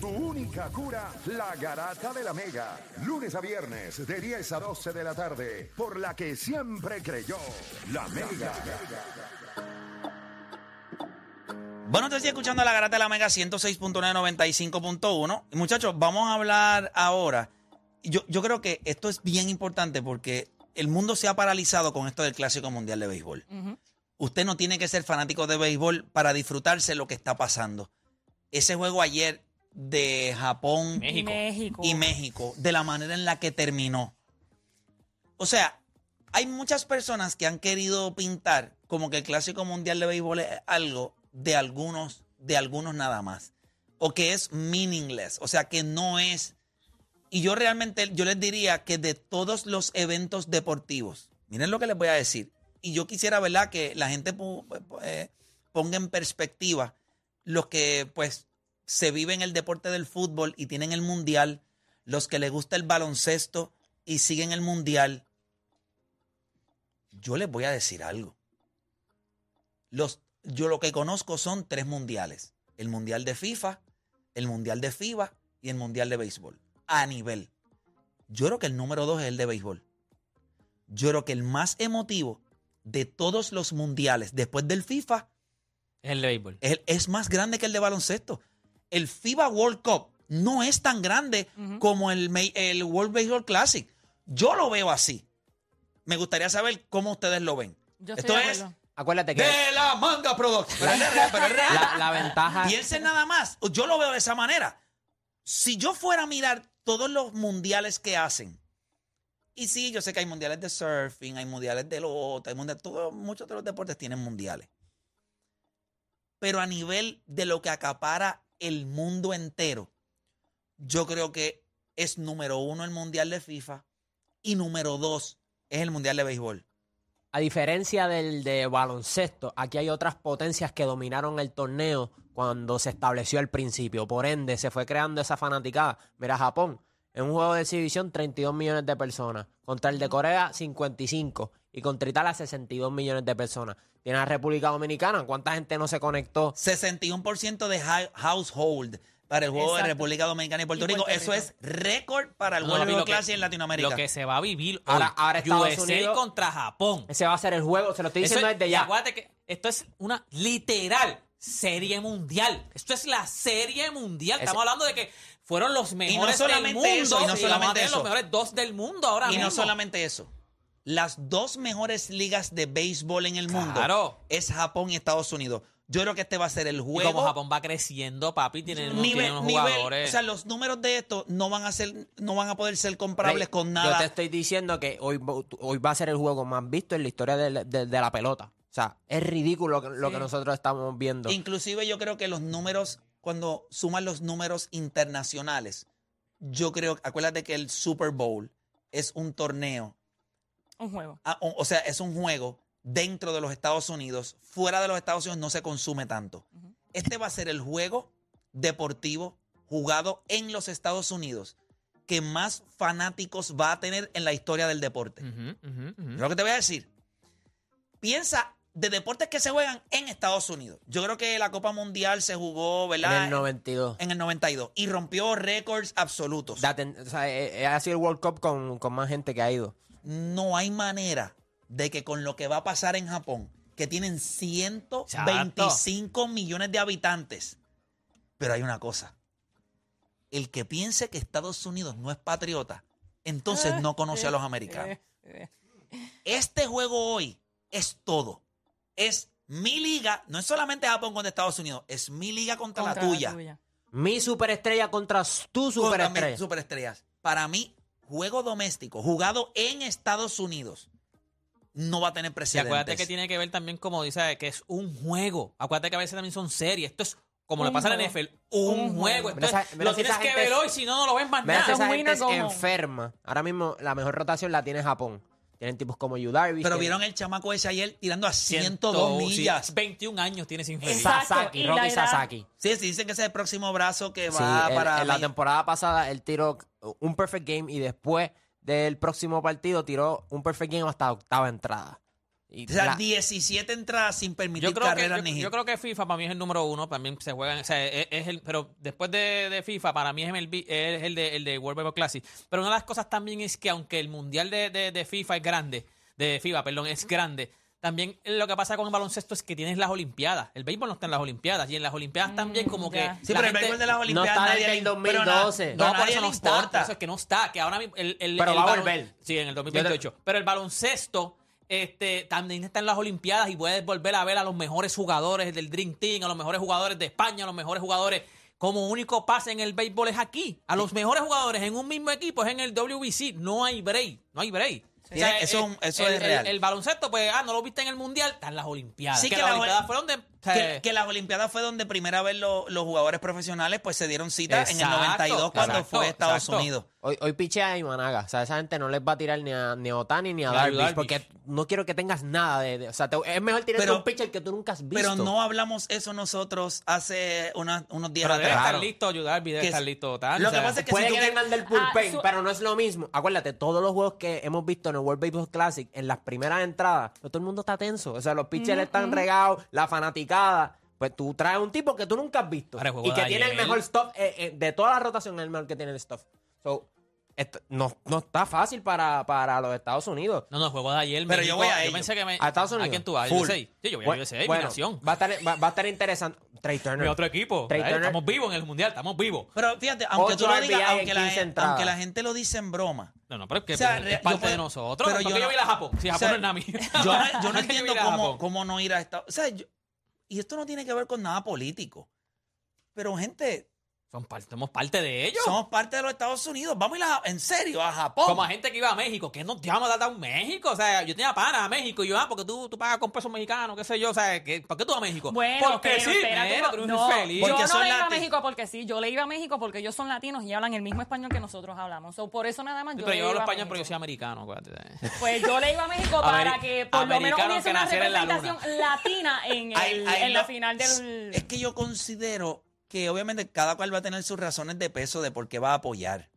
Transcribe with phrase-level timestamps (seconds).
[0.00, 2.78] Tu única cura, la garata de la mega.
[3.04, 7.38] Lunes a viernes, de 10 a 12 de la tarde, por la que siempre creyó,
[7.92, 8.52] la mega.
[11.90, 15.44] Bueno, te estoy escuchando la garata de la Mega 106.995.1.
[15.50, 17.50] Y muchachos, vamos a hablar ahora.
[18.02, 22.06] Yo, yo creo que esto es bien importante porque el mundo se ha paralizado con
[22.06, 23.46] esto del Clásico Mundial de Béisbol.
[24.18, 27.90] Usted no tiene que ser fanático de béisbol para disfrutarse lo que está pasando.
[28.50, 29.42] Ese juego ayer
[29.78, 31.82] de Japón Y México.
[31.84, 34.12] y México, de la manera en la que terminó.
[35.36, 35.78] O sea,
[36.32, 40.48] hay muchas personas que han querido pintar como que el Clásico Mundial de Béisbol es
[40.66, 43.52] algo de algunos, de algunos nada más.
[43.98, 45.38] O que es meaningless.
[45.40, 46.56] O sea, que no es.
[47.30, 51.86] Y yo realmente, yo les diría que de todos los eventos deportivos, miren lo que
[51.86, 52.50] les voy a decir.
[52.82, 54.34] Y yo quisiera, ¿verdad?, que la gente
[55.02, 55.28] eh,
[55.70, 56.96] ponga en perspectiva
[57.44, 58.46] los que, pues,
[58.88, 61.60] se vive en el deporte del fútbol y tienen el mundial,
[62.06, 63.70] los que les gusta el baloncesto
[64.06, 65.26] y siguen el mundial.
[67.12, 68.34] Yo les voy a decir algo.
[69.90, 72.54] Los, yo lo que conozco son tres mundiales.
[72.78, 73.82] El mundial de FIFA,
[74.34, 76.58] el mundial de FIBA y el mundial de béisbol.
[76.86, 77.50] A nivel.
[78.28, 79.84] Yo creo que el número dos es el de béisbol.
[80.86, 82.40] Yo creo que el más emotivo
[82.84, 85.28] de todos los mundiales después del FIFA
[86.00, 86.58] Es el de béisbol.
[86.62, 88.40] es, es más grande que el de baloncesto.
[88.90, 93.88] El FIBA World Cup no es tan grande como el, el World Baseball Classic.
[94.26, 95.26] Yo lo veo así.
[96.04, 97.76] Me gustaría saber cómo ustedes lo ven.
[97.98, 98.64] Yo Esto es.
[98.94, 100.78] Acuérdate que de la manga production.
[100.80, 101.74] Pero es real, pero es real.
[101.74, 102.66] la, la ventaja.
[102.66, 103.58] Piensen nada más.
[103.70, 104.80] Yo lo veo de esa manera.
[105.44, 108.58] Si yo fuera a mirar todos los mundiales que hacen,
[109.54, 112.80] y sí, yo sé que hay mundiales de surfing, hay mundiales de lota, hay mundiales,
[112.80, 114.68] todo, muchos de los deportes tienen mundiales.
[116.38, 119.90] Pero a nivel de lo que acapara el mundo entero,
[120.76, 121.64] yo creo que
[121.96, 123.84] es número uno el mundial de FIFA
[124.42, 126.64] y número dos es el mundial de béisbol.
[127.30, 132.90] A diferencia del de baloncesto, aquí hay otras potencias que dominaron el torneo cuando se
[132.90, 134.06] estableció al principio.
[134.06, 135.98] Por ende, se fue creando esa fanaticada.
[136.16, 136.80] Mira, Japón,
[137.12, 139.46] en un juego de exhibición, 32 millones de personas.
[139.64, 141.52] Contra el de Corea, 55.
[141.78, 143.76] Y contra Italia, 62 millones de personas.
[144.02, 145.24] Tiene la República Dominicana.
[145.24, 146.52] ¿Cuánta gente no se conectó?
[146.54, 149.82] 61% de hou- household para el juego de.
[149.82, 151.06] República Dominicana y Puerto, Y Rico.
[151.08, 153.90] Eso es récord para el No, lo que- Classic en Latinoamérica.
[153.90, 157.04] Lo que se va a vivir Ahora- ahora Estados USA Unidos- contra Japón.
[157.08, 158.82] Ese va a ser el juego, se lo estoy diciendo es- desde y ya.
[158.82, 162.66] acuérdate que esto es una literal serie mundial.
[162.74, 164.40] Esto es la serie mundial.
[164.40, 165.12] Estamos hablando de que
[165.44, 167.18] fueron los mejores solamente del mundo.
[167.18, 167.94] eso, y no solamente a eso.
[167.96, 169.44] los mejores dos del mundo ahora y mismo.
[169.44, 170.30] no solamente eso.
[170.84, 174.20] Las dos mejores ligas de béisbol en el mundo Claro.
[174.28, 175.62] es Japón y Estados Unidos.
[175.90, 177.12] Yo creo que este va a ser el Y juego.
[177.12, 180.08] como Japón va creciendo, papi, tiene, nivel, tiene unos nivel- jugadores.
[180.08, 182.96] o sea, los números de esto no van a ser, no van a poder ser
[182.98, 183.98] comparables Rey, con Yo nada.
[183.98, 185.18] te estoy diciendo que hoy,
[185.60, 188.12] hoy va a ser el juego más visto en la historia de, de- de la
[188.12, 188.52] pelota.
[188.70, 191.30] O sea, es ridículo lo que, lo que nosotros estamos viendo.
[191.32, 195.86] Inclusive yo creo que los números, cuando suman los números internacionales,
[196.38, 198.50] yo creo, acuérdate que el Super Bowl
[198.92, 199.96] es un torneo,
[200.78, 201.18] Un juego.
[201.24, 204.96] ah, o, o sea, es un juego dentro de los Estados Unidos, fuera de los
[204.96, 206.44] Estados Unidos no se consume tanto.
[206.92, 208.10] Este va a ser el juego
[208.52, 209.36] deportivo
[209.66, 211.56] jugado en los Estados Unidos
[212.06, 215.22] que más fanáticos va a tener en la historia del deporte.
[215.22, 215.94] Ujú.
[216.16, 216.88] Lo que te voy a decir.
[218.00, 220.78] Piensa de deportes que se juegan en Estados Unidos.
[220.86, 223.24] Yo creo que la Copa Mundial se jugó, en ¿verdad?
[223.24, 223.96] el 92.
[223.98, 226.60] En el 92 y rompió récords absolutos.
[226.60, 229.42] Date- o sea, eh, eh, ha sido el World Cup con, con más gente que
[229.42, 229.74] ha ido.
[230.02, 231.34] No hay manera
[231.68, 236.78] de que con lo que va a pasar en Japón, que tienen 125 millones de
[236.78, 237.58] habitantes,
[238.38, 239.14] pero hay una cosa.
[240.30, 242.84] El que piense que Estados Unidos no es patriota,
[243.24, 244.98] entonces no conoce a los americanos.
[246.24, 247.38] Este juego hoy
[247.70, 248.42] es todo.
[248.96, 253.02] Es mi liga, no es solamente Japón contra Estados Unidos, es mi liga contra, contra
[253.02, 253.58] la tuya.
[253.92, 256.30] Mi superestrella contra tu Contra superestrella.
[256.30, 257.04] mis superestrellas.
[257.22, 257.74] Para mí,
[258.08, 260.88] juego doméstico, jugado en Estados Unidos,
[261.74, 262.68] no va a tener Y precedentes.
[262.72, 265.54] acuérdate que tiene que ver también, como dice, que es un juego.
[265.58, 266.90] Acuérdate que a veces también son series.
[266.90, 268.04] Esto es como le pasa en la.
[268.04, 269.30] NFL, un, Un juego.
[269.30, 271.44] esa- lo si tienes que gente ver es- hoy, si no, no lo ves más
[271.44, 271.66] Mira, nada.
[271.66, 273.14] si esa gente es enferma.
[273.24, 275.22] Ahora mismo la mejor rotación la tiene Japón.
[275.58, 276.62] Tienen tipos como Yu Darvish.
[276.62, 279.74] Pero vieron el chamaco ese ayer tirando a 102 102 sí, millas.
[279.74, 280.98] 21 años tiene sin feliz.
[280.98, 282.46] Exacto, Sasaki, y la Rocky edad- Sasaki.
[282.56, 285.02] Sí, sí, dicen que ese es el próximo brazo que Sí, va él- para...
[285.02, 286.58] en la temporada pasada él tiró
[287.00, 292.00] un perfect game y después del próximo partido tiró un perfect game hasta octava entrada.
[292.50, 295.36] Y O sea, la- 17 entradas sin permitir Yo creo, que, carreras yo, ni yo
[295.48, 295.50] hit.
[295.50, 298.08] creo que FIFA para mí es el número uno, también se juega, o sea, es,
[298.10, 301.44] es el, pero después de, de FIFA para mí es el, es el de, el
[301.44, 302.24] de World Baseball Classic.
[302.48, 305.36] Pero una de las cosas también es que aunque el mundial de, de- de FIFA
[305.36, 305.86] es grande,
[306.16, 309.76] de FIFA, perdón, es grande, también lo que pasa con el baloncesto es que tienes
[309.78, 310.48] las Olimpiadas.
[310.54, 313.08] El béisbol no está en las Olimpiadas y en las Olimpiadas también como que.
[313.22, 315.76] Sí, pero el béisbol de las no Olimpiadas está nadie le- el pero na- 2012.
[315.76, 316.48] No, No, a por nadie eso le no está.
[316.48, 316.70] importa.
[316.78, 317.52] Por eso es que no está.
[317.52, 319.14] Que ahora mismo el, el- Pero el va a volver.
[319.22, 320.14] Sí, en el 2028.
[320.24, 321.36] Pero el baloncesto
[321.68, 325.54] este, también está en las Olimpiadas y puedes volver a ver a los mejores jugadores
[325.54, 328.22] del Dream Team, a los mejores jugadores de España, a los mejores jugadores.
[328.58, 330.60] Como único pase en el béisbol es aquí.
[330.66, 333.34] A los mejores jugadores en un mismo equipo es en el WBC.
[333.36, 334.18] No hay break.
[334.32, 334.84] No hay break.
[335.10, 336.46] Sí, eso- eso el, es real.
[336.46, 339.20] El, el baloncesto, pues, ah, no lo viste en el mundial, está en las Olimpiadas.
[339.20, 340.18] Sí, que, que las la- Olimpiadas fueron de.
[340.40, 343.96] O sea, Que, que las Olimpiadas fue donde primera vez lo- los jugadores profesionales pues
[343.96, 346.56] se dieron cita en el Exacto, 92 cuando exacto, fue a Estados exacto.
[346.60, 346.84] Unidos.
[347.00, 348.22] Hoy, hoy pichea a Imanaga.
[348.26, 350.44] O sea, esa gente no les va a tirar ni a, ni a Otani ni
[350.44, 350.94] a a Darvish, Darvish.
[350.96, 352.78] porque no quiero que tengas nada de...
[352.78, 354.96] de- o sea, te- es mejor tirar Pero- un pitcher que tú nunca has visto.
[354.96, 358.66] Pero no hablamos eso nosotros hace una- unos días pero debe atrás.
[358.66, 360.18] estar listo ayudar, debe Que estar es- listo.
[360.18, 362.42] Tal, lo o que pasa es que Puede si que del bullpen, Ah, su- pero
[362.42, 363.08] no es lo mismo.
[363.12, 366.62] Acuérdate, todos los juegos que hemos visto en el World Baseball Classic, en las primeras
[366.62, 368.12] entradas, todo el mundo está tenso.
[368.14, 369.86] O sea, los pitchers están regados, la
[370.28, 370.78] fanaticada.
[370.98, 372.76] Pues tú traes un tipo que tú nunca has visto.
[372.78, 374.08] Ahora, el Y que tiene el ayer- mejor stuff.
[374.16, 376.22] eh, eh, de toda la rotación, el mejor que tiene el stuff.
[376.64, 376.88] So,
[377.36, 380.46] esto- no, no está fácil para, para los Estados Unidos.
[380.50, 381.24] No, no, el juego de ayer.
[381.28, 381.92] Pero yo México, voy a ello.
[381.92, 382.36] pensé que me.
[382.40, 382.88] ¿A Estados Unidos?
[382.88, 383.28] quién tú vas?
[383.28, 383.42] Full.
[383.42, 383.54] USA.
[383.54, 385.00] Sí, yo voy a Bueno, USA, mi bueno, nación.
[385.06, 386.36] va, a estar, va, va a estar interesante.
[386.60, 387.02] Trey Turner.
[387.06, 387.68] Mi otro equipo.
[387.68, 387.80] Trey.
[387.82, 388.00] Turner.
[388.00, 389.46] Estamos vivos en el mundial, estamos vivos.
[389.54, 391.70] Pero fíjate, aunque tú Ocho lo digas, aunque la, 15 gen- entradas.
[391.70, 393.14] aunque la gente lo dice en broma.
[393.28, 395.06] No, no, pero es que O sea, es parte yo puedo- de nosotros.
[395.08, 395.90] pero ¿Por yo yo no- voy a ir a Japón?
[396.00, 396.64] Si o Japón sea, no es nada mío.
[396.66, 399.26] Yo no, yo no ¿Por qué entiendo a a cómo, cómo no ir a Estados
[399.28, 399.66] O sea, yo-
[400.28, 402.08] y esto no tiene que ver con nada político.
[402.94, 403.70] Pero, gente,
[404.10, 405.44] Son parte- somos parte de ellos.
[405.44, 406.74] somos parte de los Estados Unidos.
[406.78, 408.24] Vamos a ir a, en serio a Japón.
[408.26, 410.70] Como a gente que iba a México, que nos llama a dar un México.
[410.70, 413.10] O sea, yo tenía pana a México y yo, ah, porque tú, tú pagas con
[413.10, 414.08] pesos mexicanos, qué sé yo.
[414.10, 415.30] O sea, ¿qué- ¿por qué tú vas a México?
[415.30, 417.40] Bueno, porque pero sí, espérate, tú no, infeliz.
[417.46, 419.78] Porque yo no le iba a México porque sí, yo le iba a México porque
[419.80, 422.14] ellos son latinos y hablan el mismo español que nosotros hablamos.
[422.14, 423.78] So, por eso nada más Sí, yo pero le yo iba hablo a español, pero
[423.80, 424.70] yo soy americano, acuérdate.
[425.20, 428.06] Pues yo le iba a México para que por lo menos hubiese que una naciera
[428.06, 431.34] en la representación latina en, el- la lo- final del...
[431.34, 435.22] Es que yo considero que obviamente cada cual va a tener sus razones de peso
[435.22, 436.30] de por qué va a apoyar.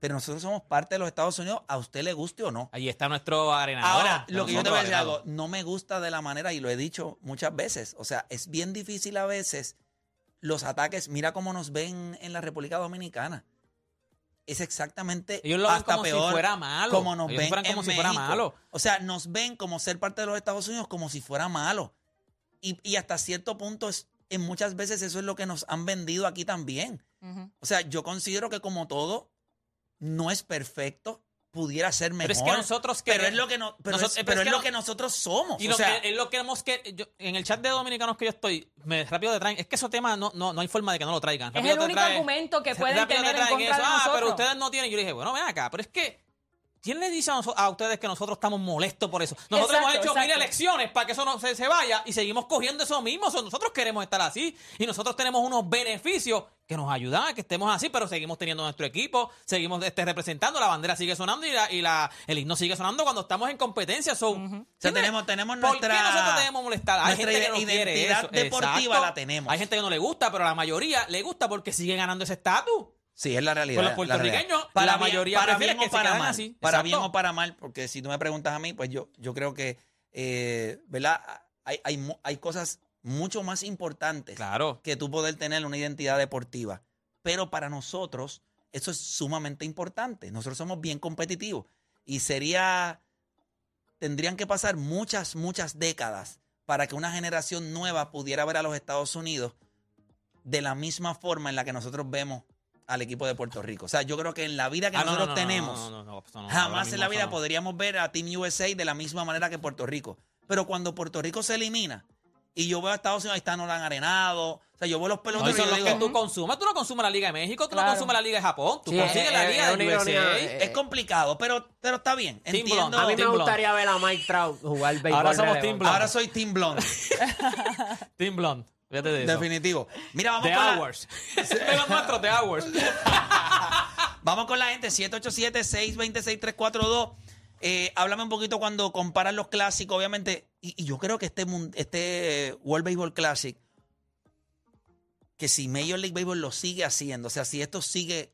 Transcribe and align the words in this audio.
Pero 0.00 0.14
nosotros 0.14 0.42
somos 0.42 0.62
parte 0.62 0.94
de 0.94 1.00
los 1.00 1.08
Estados 1.08 1.38
Unidos, 1.38 1.62
a 1.66 1.76
usted 1.76 2.02
le 2.02 2.12
guste 2.12 2.44
o 2.44 2.50
no. 2.50 2.68
Ahí 2.72 2.88
está 2.88 3.08
nuestro 3.08 3.52
arenador. 3.52 3.90
Ahora, 3.90 4.24
lo 4.28 4.46
que 4.46 4.52
yo 4.52 4.62
te 4.62 4.70
voy 4.70 4.78
a 4.78 4.82
decir 4.82 4.94
algo, 4.94 5.22
no 5.24 5.48
me 5.48 5.62
gusta 5.64 5.98
de 6.00 6.10
la 6.10 6.22
manera, 6.22 6.52
y 6.52 6.60
lo 6.60 6.70
he 6.70 6.76
dicho 6.76 7.18
muchas 7.20 7.54
veces, 7.54 7.96
o 7.98 8.04
sea, 8.04 8.26
es 8.28 8.48
bien 8.48 8.72
difícil 8.72 9.16
a 9.16 9.26
veces 9.26 9.76
los 10.40 10.62
ataques, 10.62 11.08
mira 11.08 11.32
cómo 11.32 11.52
nos 11.52 11.72
ven 11.72 12.16
en 12.20 12.32
la 12.32 12.40
República 12.40 12.78
Dominicana. 12.78 13.44
Es 14.46 14.60
exactamente 14.60 15.40
Ellos 15.44 15.60
lo 15.60 15.68
ven 15.68 15.76
hasta 15.76 15.94
como 15.94 16.04
si 16.04 16.10
peor 16.10 16.32
fuera 16.32 16.56
malo. 16.56 16.92
como 16.92 17.16
nos 17.16 17.30
Ellos 17.30 17.50
ven 17.50 17.64
como 17.64 17.82
en 17.82 17.84
si 17.84 17.94
fuera 17.94 18.12
malo. 18.12 18.54
O 18.70 18.78
sea, 18.78 19.00
nos 19.00 19.30
ven 19.30 19.56
como 19.56 19.78
ser 19.78 19.98
parte 19.98 20.22
de 20.22 20.26
los 20.26 20.36
Estados 20.36 20.68
Unidos 20.68 20.86
como 20.88 21.08
si 21.08 21.20
fuera 21.20 21.48
malo. 21.48 21.92
Y, 22.60 22.78
y 22.82 22.96
hasta 22.96 23.18
cierto 23.18 23.58
punto, 23.58 23.88
es, 23.88 24.06
en 24.30 24.40
muchas 24.42 24.76
veces 24.76 25.02
eso 25.02 25.18
es 25.18 25.24
lo 25.24 25.34
que 25.34 25.46
nos 25.46 25.64
han 25.68 25.84
vendido 25.86 26.26
aquí 26.26 26.44
también. 26.44 27.04
O 27.60 27.66
sea, 27.66 27.80
yo 27.82 28.02
considero 28.02 28.48
que 28.50 28.60
como 28.60 28.86
todo, 28.88 29.30
no 29.98 30.30
es 30.30 30.42
perfecto, 30.42 31.24
pudiera 31.50 31.90
ser 31.92 32.12
mejor. 32.12 32.28
Pero 32.28 32.38
es 32.46 32.52
que 32.52 32.56
nosotros 32.58 33.02
pero 33.02 33.22
queremos- 33.22 33.32
es 33.32 33.36
lo 33.38 33.48
que 33.48 33.58
no, 33.58 33.76
pero 33.82 33.96
nosotros- 33.96 34.16
es, 34.18 34.24
pero 34.24 34.26
pero 34.26 34.40
es 34.42 34.46
es 34.46 34.52
que 34.52 34.56
lo 34.58 34.62
que 34.62 34.70
nosotros 34.70 35.14
somos. 35.14 35.60
Y 35.60 35.66
o 35.66 35.70
lo 35.70 35.76
sea, 35.76 36.00
que, 36.00 36.10
es 36.10 36.16
lo 36.16 36.28
que 36.30 36.36
hemos 36.36 36.62
que 36.62 36.92
yo- 36.94 37.06
en 37.18 37.34
el 37.36 37.42
chat 37.44 37.60
de 37.60 37.70
dominicanos 37.70 38.16
que 38.16 38.26
yo 38.26 38.30
estoy, 38.30 38.70
me 38.84 39.04
rápido 39.04 39.32
te 39.32 39.40
traen, 39.40 39.58
es 39.58 39.66
que 39.66 39.74
esos 39.76 39.90
temas 39.90 40.16
no, 40.18 40.30
no, 40.34 40.52
no 40.52 40.60
hay 40.60 40.68
forma 40.68 40.92
de 40.92 40.98
que 41.00 41.04
no 41.06 41.10
lo 41.12 41.20
traigan. 41.20 41.56
Es 41.56 41.64
el 41.64 41.78
único 41.78 41.98
traen- 41.98 42.12
argumento 42.16 42.62
que 42.62 42.74
pueden 42.76 43.08
tener 43.08 43.34
en 43.34 43.48
contra 43.48 43.76
de 43.76 43.82
Ah, 43.82 44.10
pero 44.14 44.28
ustedes 44.30 44.56
no 44.56 44.70
tienen. 44.70 44.90
Yo 44.90 44.96
le 44.96 45.02
dije, 45.02 45.12
bueno, 45.14 45.32
ven 45.32 45.44
acá, 45.44 45.70
pero 45.70 45.80
es 45.80 45.88
que 45.88 46.20
¿Quién 46.82 47.00
le 47.00 47.10
dice 47.10 47.30
a, 47.30 47.34
a 47.34 47.68
ustedes 47.70 47.98
que 47.98 48.06
nosotros 48.06 48.36
estamos 48.36 48.60
molestos 48.60 49.10
por 49.10 49.22
eso? 49.22 49.36
Nosotros 49.50 49.76
Exacto, 49.76 49.78
hemos 49.78 49.94
hecho 50.06 50.14
mil 50.14 50.22
exacto. 50.24 50.42
elecciones 50.42 50.90
para 50.90 51.06
que 51.06 51.12
eso 51.12 51.24
no 51.24 51.38
se, 51.38 51.54
se 51.56 51.68
vaya 51.68 52.02
y 52.06 52.12
seguimos 52.12 52.46
cogiendo 52.46 52.84
eso 52.84 53.02
mismo. 53.02 53.30
So, 53.30 53.42
nosotros 53.42 53.72
queremos 53.72 54.02
estar 54.04 54.20
así 54.20 54.56
y 54.78 54.86
nosotros 54.86 55.16
tenemos 55.16 55.42
unos 55.42 55.68
beneficios 55.68 56.44
que 56.66 56.76
nos 56.76 56.92
ayudan 56.92 57.22
a 57.28 57.32
que 57.34 57.40
estemos 57.40 57.74
así, 57.74 57.88
pero 57.88 58.06
seguimos 58.06 58.36
teniendo 58.36 58.62
nuestro 58.62 58.84
equipo, 58.84 59.30
seguimos 59.46 59.82
este, 59.82 60.04
representando, 60.04 60.60
la 60.60 60.66
bandera 60.66 60.96
sigue 60.96 61.16
sonando 61.16 61.46
y, 61.46 61.50
la, 61.52 61.72
y 61.72 61.80
la, 61.80 62.10
el 62.26 62.38
himno 62.38 62.56
sigue 62.56 62.76
sonando 62.76 63.04
cuando 63.04 63.22
estamos 63.22 63.48
en 63.48 63.56
competencia. 63.56 64.14
So, 64.14 64.32
O 64.32 64.34
sea, 64.36 64.44
¿entiendes? 64.44 64.92
tenemos, 64.92 65.24
tenemos 65.26 65.56
¿Por 65.56 65.68
nuestra. 65.70 65.96
qué 65.96 66.02
nosotros 66.02 66.36
debemos 66.36 66.62
molestar? 66.64 67.00
Hay 67.02 67.16
gente 67.16 67.40
que 67.40 67.48
no 67.48 67.54
quiere 67.54 68.10
eso. 68.12 68.28
deportiva 68.30 68.76
Exacto. 68.96 69.00
la 69.00 69.14
tenemos. 69.14 69.50
Hay 69.52 69.58
gente 69.58 69.76
que 69.76 69.82
no 69.82 69.88
le 69.90 69.98
gusta, 69.98 70.30
pero 70.30 70.44
a 70.44 70.48
la 70.48 70.54
mayoría 70.54 71.06
le 71.08 71.22
gusta 71.22 71.48
porque 71.48 71.72
sigue 71.72 71.96
ganando 71.96 72.24
ese 72.24 72.34
estatus. 72.34 72.84
Sí, 73.20 73.36
es 73.36 73.42
la 73.42 73.52
realidad. 73.52 73.78
Con 73.78 73.84
los 73.84 73.90
la 73.90 73.96
puertorriqueños, 73.96 74.68
la 74.74 74.82
bien- 74.84 75.00
mayoría 75.00 75.40
para 75.40 75.58
bien 75.58 75.76
o 75.80 75.90
para 75.90 76.14
mal. 76.14 76.28
así. 76.28 76.56
Para 76.60 76.78
Exacto. 76.78 76.84
bien 76.84 76.98
o 77.00 77.10
para 77.10 77.32
mal, 77.32 77.56
porque 77.56 77.88
si 77.88 78.00
tú 78.00 78.08
me 78.10 78.18
preguntas 78.18 78.52
a 78.52 78.60
mí, 78.60 78.74
pues 78.74 78.90
yo, 78.90 79.08
yo 79.16 79.34
creo 79.34 79.54
que, 79.54 79.76
eh, 80.12 80.80
¿verdad? 80.86 81.20
Hay, 81.64 81.80
hay, 81.82 82.12
hay 82.22 82.36
cosas 82.36 82.78
mucho 83.02 83.42
más 83.42 83.64
importantes 83.64 84.36
Claro. 84.36 84.80
que 84.84 84.94
tú 84.94 85.10
poder 85.10 85.34
tener 85.34 85.66
una 85.66 85.76
identidad 85.76 86.16
deportiva. 86.16 86.82
Pero 87.22 87.50
para 87.50 87.68
nosotros, 87.68 88.42
eso 88.70 88.92
es 88.92 88.98
sumamente 88.98 89.64
importante. 89.64 90.30
Nosotros 90.30 90.56
somos 90.56 90.80
bien 90.80 91.00
competitivos. 91.00 91.66
Y 92.04 92.20
sería. 92.20 93.00
Tendrían 93.98 94.36
que 94.36 94.46
pasar 94.46 94.76
muchas, 94.76 95.34
muchas 95.34 95.80
décadas 95.80 96.38
para 96.66 96.86
que 96.86 96.94
una 96.94 97.10
generación 97.10 97.72
nueva 97.72 98.12
pudiera 98.12 98.44
ver 98.44 98.58
a 98.58 98.62
los 98.62 98.76
Estados 98.76 99.16
Unidos 99.16 99.54
de 100.44 100.62
la 100.62 100.76
misma 100.76 101.16
forma 101.16 101.50
en 101.50 101.56
la 101.56 101.64
que 101.64 101.72
nosotros 101.72 102.08
vemos 102.08 102.44
al 102.88 103.02
equipo 103.02 103.26
de 103.26 103.34
Puerto 103.36 103.62
Rico. 103.62 103.84
O 103.86 103.88
sea, 103.88 104.02
yo 104.02 104.16
creo 104.18 104.34
que 104.34 104.44
en 104.44 104.56
la 104.56 104.68
vida 104.68 104.90
que 104.90 104.96
Ah, 104.96 105.00
no, 105.04 105.12
no, 105.12 105.12
nosotros 105.12 105.36
no, 105.36 105.42
no, 105.42 105.48
tenemos, 105.48 105.78
no, 105.78 105.90
no, 105.90 106.04
no, 106.04 106.24
no, 106.42 106.48
jamás 106.48 106.92
en 106.92 106.98
la 107.00 107.08
vida 107.08 107.24
no. 107.26 107.30
podríamos 107.30 107.76
ver 107.76 107.98
a 107.98 108.10
Team 108.10 108.26
USA 108.36 108.74
de 108.74 108.84
la 108.84 108.94
misma 108.94 109.24
manera 109.24 109.48
que 109.50 109.58
Puerto 109.58 109.86
Rico. 109.86 110.18
Pero 110.48 110.66
cuando 110.66 110.94
Puerto 110.94 111.20
Rico 111.22 111.42
se 111.42 111.54
elimina 111.56 112.04
y 112.54 112.66
yo 112.66 112.80
veo 112.82 112.90
a 112.90 112.94
Estados 112.96 113.22
Unidos, 113.22 113.34
ahí 113.34 113.38
está 113.38 113.56
Nolan 113.56 113.82
Arenado, 113.82 114.52
o 114.54 114.60
sea, 114.78 114.88
yo 114.88 114.98
veo 114.98 115.08
los 115.08 115.18
No, 115.18 115.22
peloteros 115.22 115.54
eso 115.54 115.58
y 115.58 115.62
es 115.62 115.66
yo 115.66 115.70
lo 115.70 115.84
digo, 115.84 115.98
que 115.98 116.06
tú 116.06 116.12
consumes. 116.12 116.58
Tú 116.58 116.64
no 116.64 116.72
consumes 116.72 117.02
la 117.04 117.10
Liga 117.10 117.26
de 117.28 117.32
México, 117.34 117.68
tú 117.68 117.76
no 117.76 117.84
consumes 117.84 118.14
la 118.14 118.22
Liga 118.22 118.38
de 118.38 118.42
Japón, 118.42 118.80
tú 118.84 118.90
Sí, 118.90 118.98
consigues 118.98 119.26
es- 119.26 119.32
la 119.32 119.44
es- 119.44 119.50
Liga 119.50 119.66
de 119.68 119.74
una 119.74 119.98
USA. 119.98 120.38
eh, 120.38 120.58
es 120.64 120.70
complicado, 120.70 121.36
pero, 121.36 121.68
pero 121.80 121.96
está 121.96 122.14
bien. 122.14 122.40
Team 122.40 122.56
Entiendo. 122.56 122.96
A 122.98 123.02
mí 123.02 123.08
me 123.08 123.16
Team 123.16 123.32
gustaría 123.32 123.72
ver 123.74 123.88
a 123.88 123.98
Mike 123.98 124.24
Trout 124.26 124.60
jugar 124.62 124.94
béisbol. 124.94 125.12
Ahora 125.12 125.34
somos. 125.34 125.60
Team 125.60 125.78
Blonde. 125.78 125.92
Ahora 125.94 126.08
soy 126.08 126.28
Team 126.28 126.54
Blonde, 126.54 126.82
Team 128.16 128.34
Blonde. 128.36 128.66
Fíjate 128.90 129.08
de 129.10 129.24
eso. 129.24 129.32
definitivo. 129.34 129.86
Mira, 130.14 130.32
vamos 130.32 130.48
The 130.48 130.54
con, 130.54 130.64
la, 130.64 130.78
Hours. 130.78 131.08
de 131.36 131.76
los 131.76 131.88
nuestros, 131.88 132.20
The 132.22 132.30
Hours. 132.30 132.64
vamos 134.22 134.46
con 134.46 134.58
la 134.58 134.66
gente, 134.68 134.88
787-626-342. 134.88 137.14
Eh, 137.60 137.92
háblame 137.96 138.22
un 138.22 138.28
poquito 138.28 138.58
cuando 138.58 138.92
comparan 138.92 139.36
los 139.36 139.48
clásicos, 139.48 139.96
obviamente, 139.96 140.46
y, 140.60 140.74
y 140.80 140.84
yo 140.84 140.98
creo 140.98 141.18
que 141.18 141.26
este, 141.26 141.44
mun- 141.44 141.72
este 141.74 142.56
World 142.62 142.84
Baseball 142.84 143.12
Classic, 143.12 143.56
que 145.36 145.48
si 145.48 145.68
Major 145.68 145.98
League 145.98 146.14
Baseball 146.14 146.40
lo 146.40 146.52
sigue 146.52 146.84
haciendo, 146.84 147.26
o 147.28 147.30
sea, 147.30 147.44
si 147.44 147.60
esto 147.60 147.82
sigue, 147.82 148.32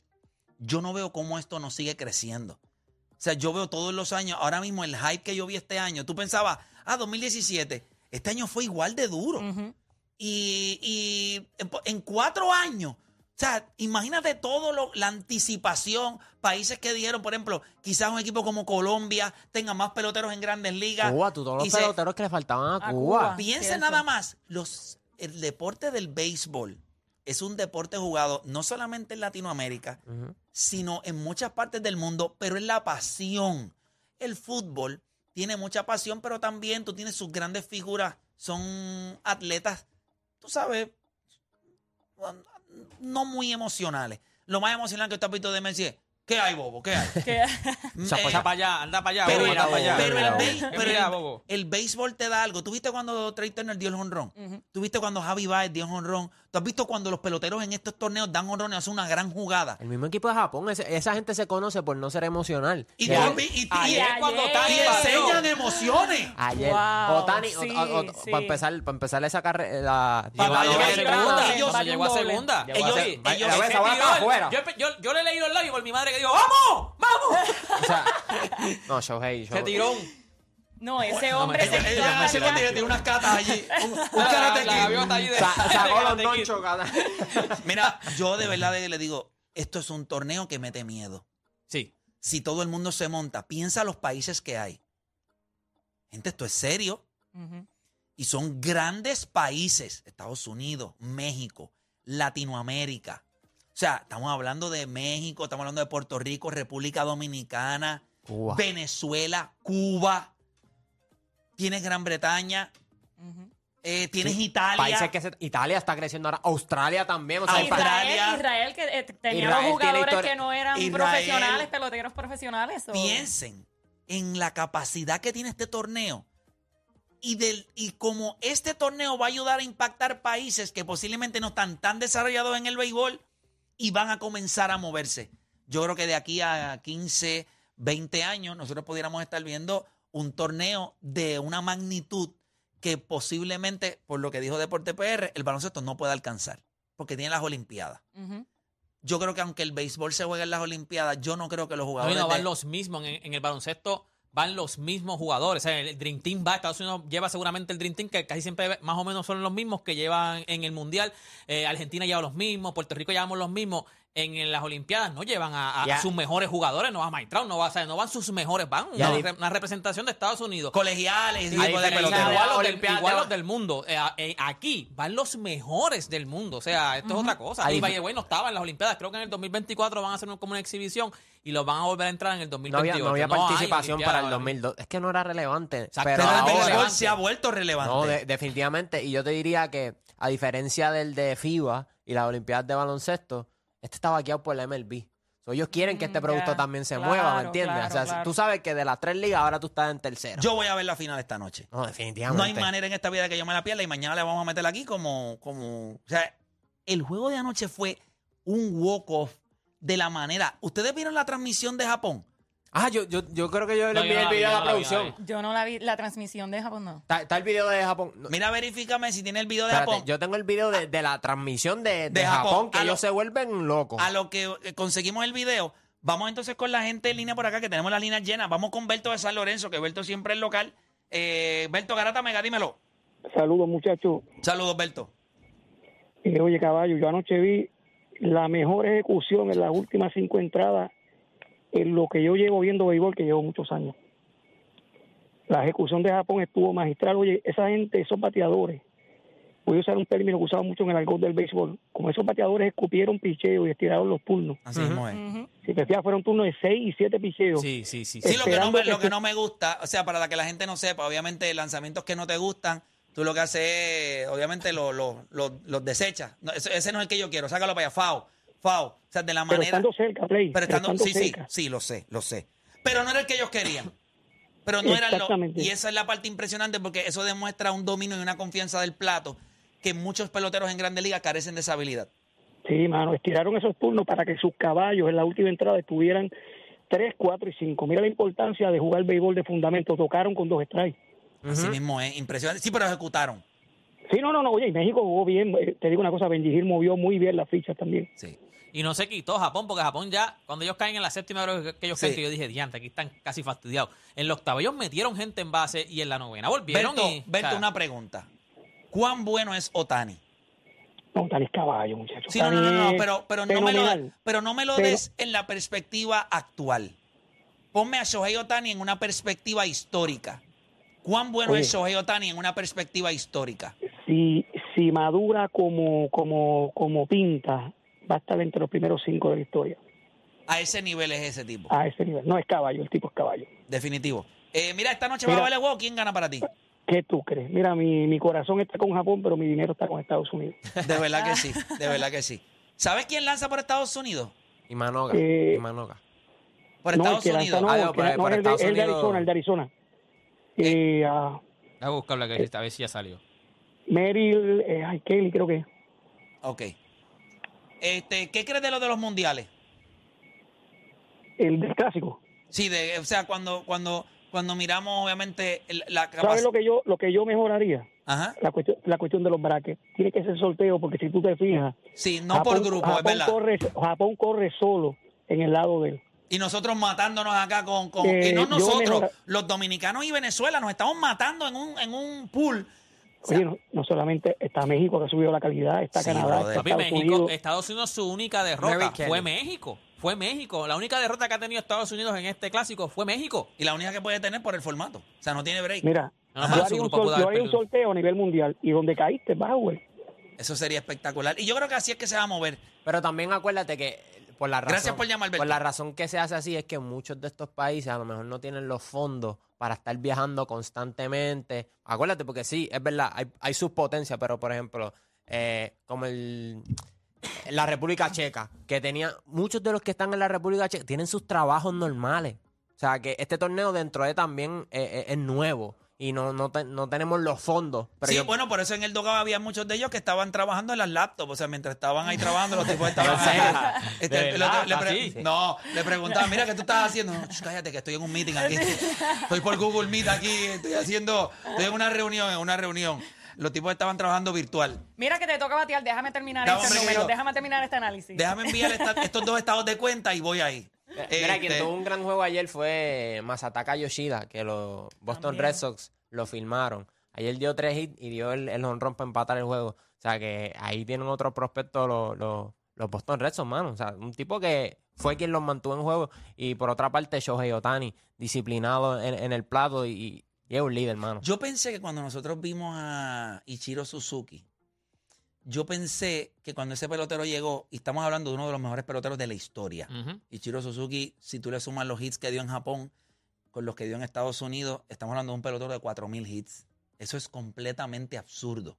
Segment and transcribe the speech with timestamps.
[0.58, 2.54] yo no veo cómo esto no sigue creciendo.
[3.12, 5.78] O sea, yo veo todos los años, ahora mismo el hype que yo vi este
[5.78, 9.40] año, tú pensabas, ah, 2017, este año fue igual de duro.
[9.40, 9.74] Ujú.
[10.18, 11.48] Y, y
[11.84, 12.96] en, cuatro años, o
[13.36, 18.64] sea, imagínate todo lo, la anticipación, países que dieron, por ejemplo, quizás un equipo como
[18.64, 21.10] Colombia tenga más peloteros en grandes ligas.
[21.12, 23.18] Cuba, tú todos los se- peloteros que le faltaban a A Cuba.
[23.20, 23.36] Cuba.
[23.36, 23.80] Piensa Cierto.
[23.90, 26.78] nada más, los, el deporte del béisbol
[27.24, 29.98] es un deporte jugado no solamente en Latinoamérica,
[30.52, 33.74] sino en muchas partes del mundo, pero es la pasión.
[34.20, 35.02] El fútbol
[35.32, 39.86] tiene mucha pasión, pero también tú tienes sus grandes figuras, son atletas,
[40.44, 40.88] tú sabes,
[43.00, 44.20] no muy emocionales.
[44.46, 45.94] Lo más emocional que tú has visto de Messi es,
[46.26, 46.82] ¿qué hay, Bobo?
[46.82, 47.08] ¿Qué hay?
[47.24, 47.42] Que-
[48.02, 49.96] O sea, Eh, pues, Anda para allá, anda para allá, pero, bobo, anda para allá.
[49.96, 52.62] pero el, béis- Eh, pero el- el béisbol te da algo.
[52.62, 54.32] ¿Tú viste cuando Trey Turner dio el honrón?
[54.36, 54.62] Ujú.
[54.72, 56.30] ¿Tú viste cuando Javi Baez dio honrón?
[56.54, 59.28] ¿Tú has visto cuando los peloteros en estos torneos dan honrón y hacen una gran
[59.28, 59.76] jugada?
[59.80, 62.86] El mismo equipo de Japón, ese- esa gente se conoce por no ser emocional.
[62.96, 64.52] Y, Que- tú y- y- Ayer y- cuando ayer.
[64.52, 65.10] Tani y batió.
[65.10, 66.28] enseñan emociones.
[66.36, 67.56] Ayer, Wow, Otani, sí,
[68.24, 68.30] sí.
[68.30, 71.74] para empezar, para empezar esa carrera, Llegó, Para llegó a llegar a segunda, segunda, ellos,
[71.74, 72.66] ellos- llegó a segunda.
[72.66, 74.50] Llegó a Ellos, se- ellos, la ellos- vez ahora afuera.
[74.52, 76.92] yo, yo, yo le he leído el labio por mi madre que dijo, ¡vamos!
[77.00, 77.48] ¡Vamos!
[77.82, 78.04] o sea,
[78.86, 79.64] no, Shohei, Se Shohei.
[79.64, 80.23] tiró un...
[80.84, 83.66] No, ese hombre se quitó la unas catas allí.
[83.84, 84.60] Un, un karate
[85.30, 86.16] de- sacó los
[86.60, 86.92] gana.
[87.64, 91.26] Mira, yo de verdad le digo, esto es un torneo que mete miedo.
[91.68, 91.96] Sí.
[92.20, 94.82] Si todo el mundo se monta, piensa los países que hay.
[96.10, 97.02] Gente, esto es serio.
[98.14, 100.02] Y son grandes países.
[100.04, 101.72] Estados Unidos, México,
[102.04, 103.24] Latinoamérica.
[103.42, 108.54] O sea, estamos hablando de México, estamos hablando de Puerto Rico, República Dominicana, Cuba.
[108.54, 110.33] Venezuela, Cuba.
[111.56, 112.70] Tienes Gran Bretaña,
[113.18, 113.48] Ujú.
[113.82, 114.76] eh, tienes Sí, Italia.
[114.76, 118.26] Países que se- Italia está creciendo ahora, Australia también, o sea, Australia.
[118.26, 120.92] pa- Israel, Israel que eh, tenía Israel jugadores historia- que no eran Israel.
[120.92, 122.84] profesionales, peloteros profesionales.
[122.92, 123.66] Piensen
[124.08, 126.26] en la capacidad que tiene este torneo
[127.20, 131.48] y, del, y como este torneo va a ayudar a impactar países que posiblemente no
[131.48, 133.20] están tan desarrollados en el béisbol
[133.78, 135.30] y van a comenzar a moverse.
[135.66, 137.46] Yo creo que de aquí a 15,
[137.76, 142.30] 20 años nosotros pudiéramos estar viendo un torneo de una magnitud
[142.80, 146.62] que posiblemente, por lo que dijo Deporte PR, el baloncesto no puede alcanzar,
[146.94, 148.00] porque tiene las Olimpiadas.
[149.02, 151.76] Yo creo que aunque el béisbol se juegue en las Olimpiadas, yo no creo que
[151.76, 152.16] los jugadores...
[152.16, 153.04] no van los mismos.
[153.04, 155.64] En, en el baloncesto van los mismos jugadores.
[155.64, 156.56] O sea, el Dream Team va.
[156.56, 159.52] Estados Unidos lleva seguramente el Dream Team, que casi siempre más o menos son los
[159.52, 161.12] mismos que llevan en el Mundial.
[161.48, 162.72] Eh, Argentina lleva los mismos.
[162.72, 163.84] Puerto Rico llevamos los mismos.
[164.16, 166.92] En, en las Olimpiadas no llevan a, a sus mejores jugadores.
[166.92, 168.68] No va Mike Trout, no va, o sea, no van sus mejores.
[168.68, 170.70] Van una, di- re- una representación de Estados Unidos.
[170.70, 173.84] colegiales, A tipo de Igual los, del, Olimpiada- igual los del mundo.
[173.88, 176.58] Eh, eh, aquí van los mejores del mundo.
[176.58, 177.66] O sea, esto es otra cosa.
[177.66, 178.96] Ahí way, no estaba en las Olimpiadas.
[178.98, 181.10] Creo que en el 2024 van a hacer una- como una exhibición
[181.42, 182.92] y los van a volver a entrar en el no 2028.
[182.94, 184.36] había, no había participación para el ahora.
[184.36, 184.74] 2002.
[184.78, 185.82] Es que no era relevante.
[185.82, 186.08] Exacto.
[186.10, 186.90] Pero Pero el ahora- relevante.
[186.94, 187.92] se ha vuelto relevante.
[187.92, 189.02] No, de- definitivamente.
[189.02, 193.48] Y yo te diría que, a diferencia del de FIBA y las Olimpiadas de baloncesto,
[193.84, 195.04] este está vaqueado por la MLB.
[195.44, 197.74] So, ellos quieren que este Mm, producto también se Claro, mueva, ¿me entiendes?
[197.76, 198.24] claro, o sea, claro.
[198.24, 200.40] tú sabes que de las tres ligas ahora tú estás en tercera.
[200.40, 201.68] Yo voy a ver la final esta noche.
[201.70, 202.38] no, definitivamente.
[202.38, 204.40] No hay manera en esta vida que yo me la pierda y mañana le vamos
[204.40, 206.34] a meter aquí como, como, o sea,
[206.86, 207.98] el juego de anoche fue
[208.44, 209.34] un walk-off
[209.80, 210.56] de la manera.
[210.62, 212.24] ¿Ustedes vieron la transmisión de Japón?
[212.76, 214.36] Ah, yo, yo, yo creo que yo le No, envié yo no el la vi,
[214.36, 215.26] video yo a no la la vi, no la producción.
[215.26, 216.98] Yo no la vi, la transmisión de Japón no.
[217.02, 218.12] Está, está el video de Japón.
[218.16, 220.06] No, Mira, verifícame si tiene el video de espérate, Japón.
[220.08, 222.70] yo tengo el video de, de la transmisión de, de De Japón, Japón.
[222.72, 224.02] que A lo- ellos se vuelven locos.
[224.02, 227.46] A lo que eh, conseguimos el video, vamos entonces con la gente en línea por
[227.46, 228.48] acá, que tenemos las líneas llenas.
[228.48, 230.72] Vamos con Berto de San Lorenzo, que Berto siempre es local.
[231.12, 232.78] Eh, Berto Garata Mega, dímelo.
[233.34, 234.22] Saludos, muchachos.
[234.42, 235.10] Saludos, Berto.
[236.24, 237.70] Eh, oye, caballo, yo anoche vi
[238.18, 240.90] la mejor ejecución en las últimas cinco entradas
[241.74, 243.94] en lo que yo llevo viendo béisbol, que llevo muchos años.
[245.48, 247.16] La ejecución de Japón estuvo magistral.
[247.16, 248.80] Oye, esa gente, esos bateadores,
[249.66, 252.24] voy a usar un término que usaba mucho en el argot del béisbol, como esos
[252.24, 254.56] bateadores escupieron picheo y estiraron los turnos.
[254.64, 255.16] Así mismo es.
[255.66, 257.60] Si te fijas, fueron turnos de seis y siete picheos.
[257.60, 258.20] Sí, sí, sí.
[258.22, 260.28] Sí, lo que, no me, que lo que se- no me gusta, o sea, para
[260.28, 262.82] que la gente no sepa, obviamente lanzamientos que no te gustan,
[263.14, 263.62] tú lo que haces
[264.24, 266.36] es, obviamente, los lo, lo- los desechas.
[266.42, 268.26] No, ese, ese no es el que yo quiero, sácalo para allá, FAO,
[268.64, 269.78] O sea, de la Pero manera...
[269.78, 270.50] estando cerca, Play.
[270.50, 271.46] Pero estando, sí, sí, cerca.
[271.48, 272.48] sí, lo sé, lo sé.
[272.82, 273.92] Pero no era el que ellos querían.
[274.64, 278.16] Pero no era lo, y esa es la parte impresionante porque eso demuestra un dominio
[278.16, 279.36] y una confianza del plato
[279.82, 282.08] que muchos peloteros en Grandes Ligas carecen de esa habilidad.
[282.66, 286.30] Sí, mano, estiraron esos turnos para que sus caballos en la última entrada estuvieran
[286.88, 287.86] 3, 4 y 5.
[287.86, 289.96] Mira la importancia de jugar béisbol de fundamento.
[289.96, 290.98] Tocaron con dos strikes.
[291.42, 292.62] Así mismo es, impresionante.
[292.62, 293.42] Sí, pero ejecutaron.
[294.10, 294.50] Sí, no, no, no.
[294.50, 295.54] Oye, y México jugó bien.
[295.60, 298.08] Eh, Te digo una cosa, Benjigil movió muy bien las fichas también.
[298.14, 298.38] Sí.
[298.74, 301.62] Y no se quitó Japón, porque Japón ya, cuando ellos caen en la séptima, creo
[301.62, 302.06] que- ellos Sí.
[302.06, 303.88] caen, que yo dije, diante, aquí están casi fastidiados.
[304.16, 307.22] En la octava ellos metieron gente en base y en la novena volvieron Berto, y...
[307.24, 308.26] Berto, o sea, una pregunta.
[308.90, 310.18] ¿Cuán bueno es Otani?
[311.14, 312.32] No, tal es caballo, muchachos.
[312.32, 314.88] Sí, no, no, no, no, pero, pero, no me lo, pero no me lo Pero-
[314.88, 316.90] des en la perspectiva actual.
[317.70, 320.42] Ponme a Shohei Otani en una perspectiva histórica.
[321.04, 321.60] ¿Cuán bueno Oye.
[321.60, 323.76] es Shohei Otani en una perspectiva histórica?
[324.06, 327.72] Si, si madura como, como, como pinta,
[328.10, 329.76] va a estar entre los primeros cinco de la historia.
[330.46, 331.68] A ese nivel es ese tipo.
[331.74, 332.26] A ese nivel.
[332.26, 333.46] No es caballo, el tipo es caballo.
[333.68, 334.26] Definitivo.
[334.52, 335.42] Eh, mira, esta noche va a Mira.
[335.44, 335.78] valer huevo.
[335.78, 336.40] ¿Quién gana para ti?
[336.86, 337.48] ¿Qué tú crees?
[337.50, 340.54] Mira, mi, mi corazón está con Japón, pero mi dinero está con Estados Unidos.
[340.86, 342.42] De verdad que sí, de verdad que sí.
[342.76, 344.30] ¿Sabes quién lanza por Estados Unidos?
[344.68, 345.14] Y Manoga.
[345.16, 345.96] Eh, y Manoga.
[346.82, 347.62] Por Estados Unidos.
[347.62, 348.94] no, Ah, el digo, que por- no, por es el de, Estados el de Unidos.
[348.98, 349.70] Arizona, el de Arizona.
[350.56, 351.40] Eh, ah,
[351.80, 353.18] Voy a buscarla que a ver si ya salió.
[353.86, 355.66] Merrill, eh, ay, Kelly creo que es.
[356.42, 356.62] Ok.
[357.84, 359.46] Este, ¿Qué crees de lo de los mundiales?
[361.36, 362.20] el del clásico.
[362.48, 366.80] Sí, de, o sea, cuando, cuando, cuando miramos, obviamente, el- la ¿Sabes lo que yo
[366.86, 367.86] lo que yo mejoraría?
[368.06, 368.34] Ajá.
[368.40, 369.80] La cuestión, la cuestión de los brackets.
[369.96, 372.96] Tiene que ser sorteo porque si tú te fijas, Sí, no por Japón- grupo, es
[372.96, 373.26] Japón verdad.
[373.26, 374.96] corre, Japón corre solo
[375.28, 376.02] en el lado de él.
[376.30, 377.90] Y nosotros matándonos acá con...
[377.90, 381.92] con Eh, y no nosotros, los dominicanos y Venezuela, nos estamos matando en un, en
[381.92, 382.66] un pool.
[383.28, 386.54] Oye, no, no solamente está México que ha subido la calidad, está Sí, Canadá, está
[386.56, 387.30] Papi, Estados México, Unidos.
[387.32, 389.78] Estados Unidos su única derrota fue México.
[389.98, 390.66] Fue México.
[390.66, 393.48] La única derrota que ha tenido Estados Unidos en este clásico fue México.
[393.56, 394.98] y la única que puede tener por el formato.
[394.98, 395.82] O sea, no tiene break.
[395.84, 399.80] Mira, Ajá, yo haría, un, sol- sorteo a nivel mundial y donde caíste, jugar.
[400.36, 401.38] Eso sería espectacular.
[401.38, 402.58] Y yo creo que así es que se va a mover.
[402.84, 404.00] Pero también acuérdate que
[404.34, 405.40] por la razón, Gracias por llamar, Alberto.
[405.40, 408.04] por la razón que se hace así es que muchos de estos países a lo
[408.04, 411.70] mejor no tienen los fondos para estar viajando constantemente.
[411.84, 414.92] Acuérdate, porque sí, es verdad, hay, hay sus potencias, pero por ejemplo,
[415.26, 416.62] eh, como el
[417.50, 421.06] la República Checa, que tenía muchos de los que están en la República Checa tienen
[421.06, 422.36] sus trabajos normales.
[422.74, 425.76] O sea, que este torneo dentro de también eh, eh, es nuevo
[426.08, 427.86] y no, no, te- no tenemos los fondos.
[428.00, 430.32] Pero sí, yo- bueno, por eso en el Dogado había muchos de ellos que estaban
[430.32, 431.30] trabajando en las laptops.
[431.32, 433.14] O sea, mientras estaban ahí trabajando, los tipos estaban.
[434.00, 434.66] Este, ¿De le- verdad?
[434.66, 435.14] le pre- ¿Así?
[435.22, 437.12] No, le preguntaban, mira, ¿qué tú estás haciendo?
[437.28, 438.56] Ch, cállate, que estoy en un meeting aquí.
[438.56, 443.02] Estoy por Google Meet aquí, estoy haciendo, estoy en una reunión, en una reunión.
[443.36, 444.78] Los tipos estaban trabajando virtual.
[444.96, 448.16] Mira que te toca batear, déjame terminar Dame, este número, déjame terminar este análisis.
[448.16, 450.68] Déjame enviar esta- estos dos estados de cuenta y voy ahí.
[451.10, 455.42] Mira, quien Este, tuvo un gran juego ayer fue Masataka Yoshida, que los Boston También.
[455.46, 456.86] Red Sox lo filmaron.
[457.12, 459.68] Ayer dio tres hits y dio el, el honrón para empatar el juego.
[459.70, 463.70] O sea que ahí tienen otro prospecto los, los, los Boston Red Sox, mano.
[463.70, 466.10] O sea, un tipo que fue quien los mantuvo en juego.
[466.36, 470.74] Y por otra parte, Shohei Otani, disciplinado en, en el plato y, y es un
[470.74, 471.20] líder, mano.
[471.22, 474.46] Yo pensé que cuando nosotros vimos a Ichiro Suzuki,
[475.44, 478.84] yo pensé que cuando ese pelotero llegó, y estamos hablando de uno de los mejores
[478.84, 479.88] peloteros de la historia.
[480.30, 482.90] Ichiro Suzuki, si tú le sumas los hits que dio en Japón
[483.54, 486.66] con los que dio en Estados Unidos, estamos hablando de un pelotero de 4.000 hits.
[486.98, 488.76] Eso es completamente absurdo.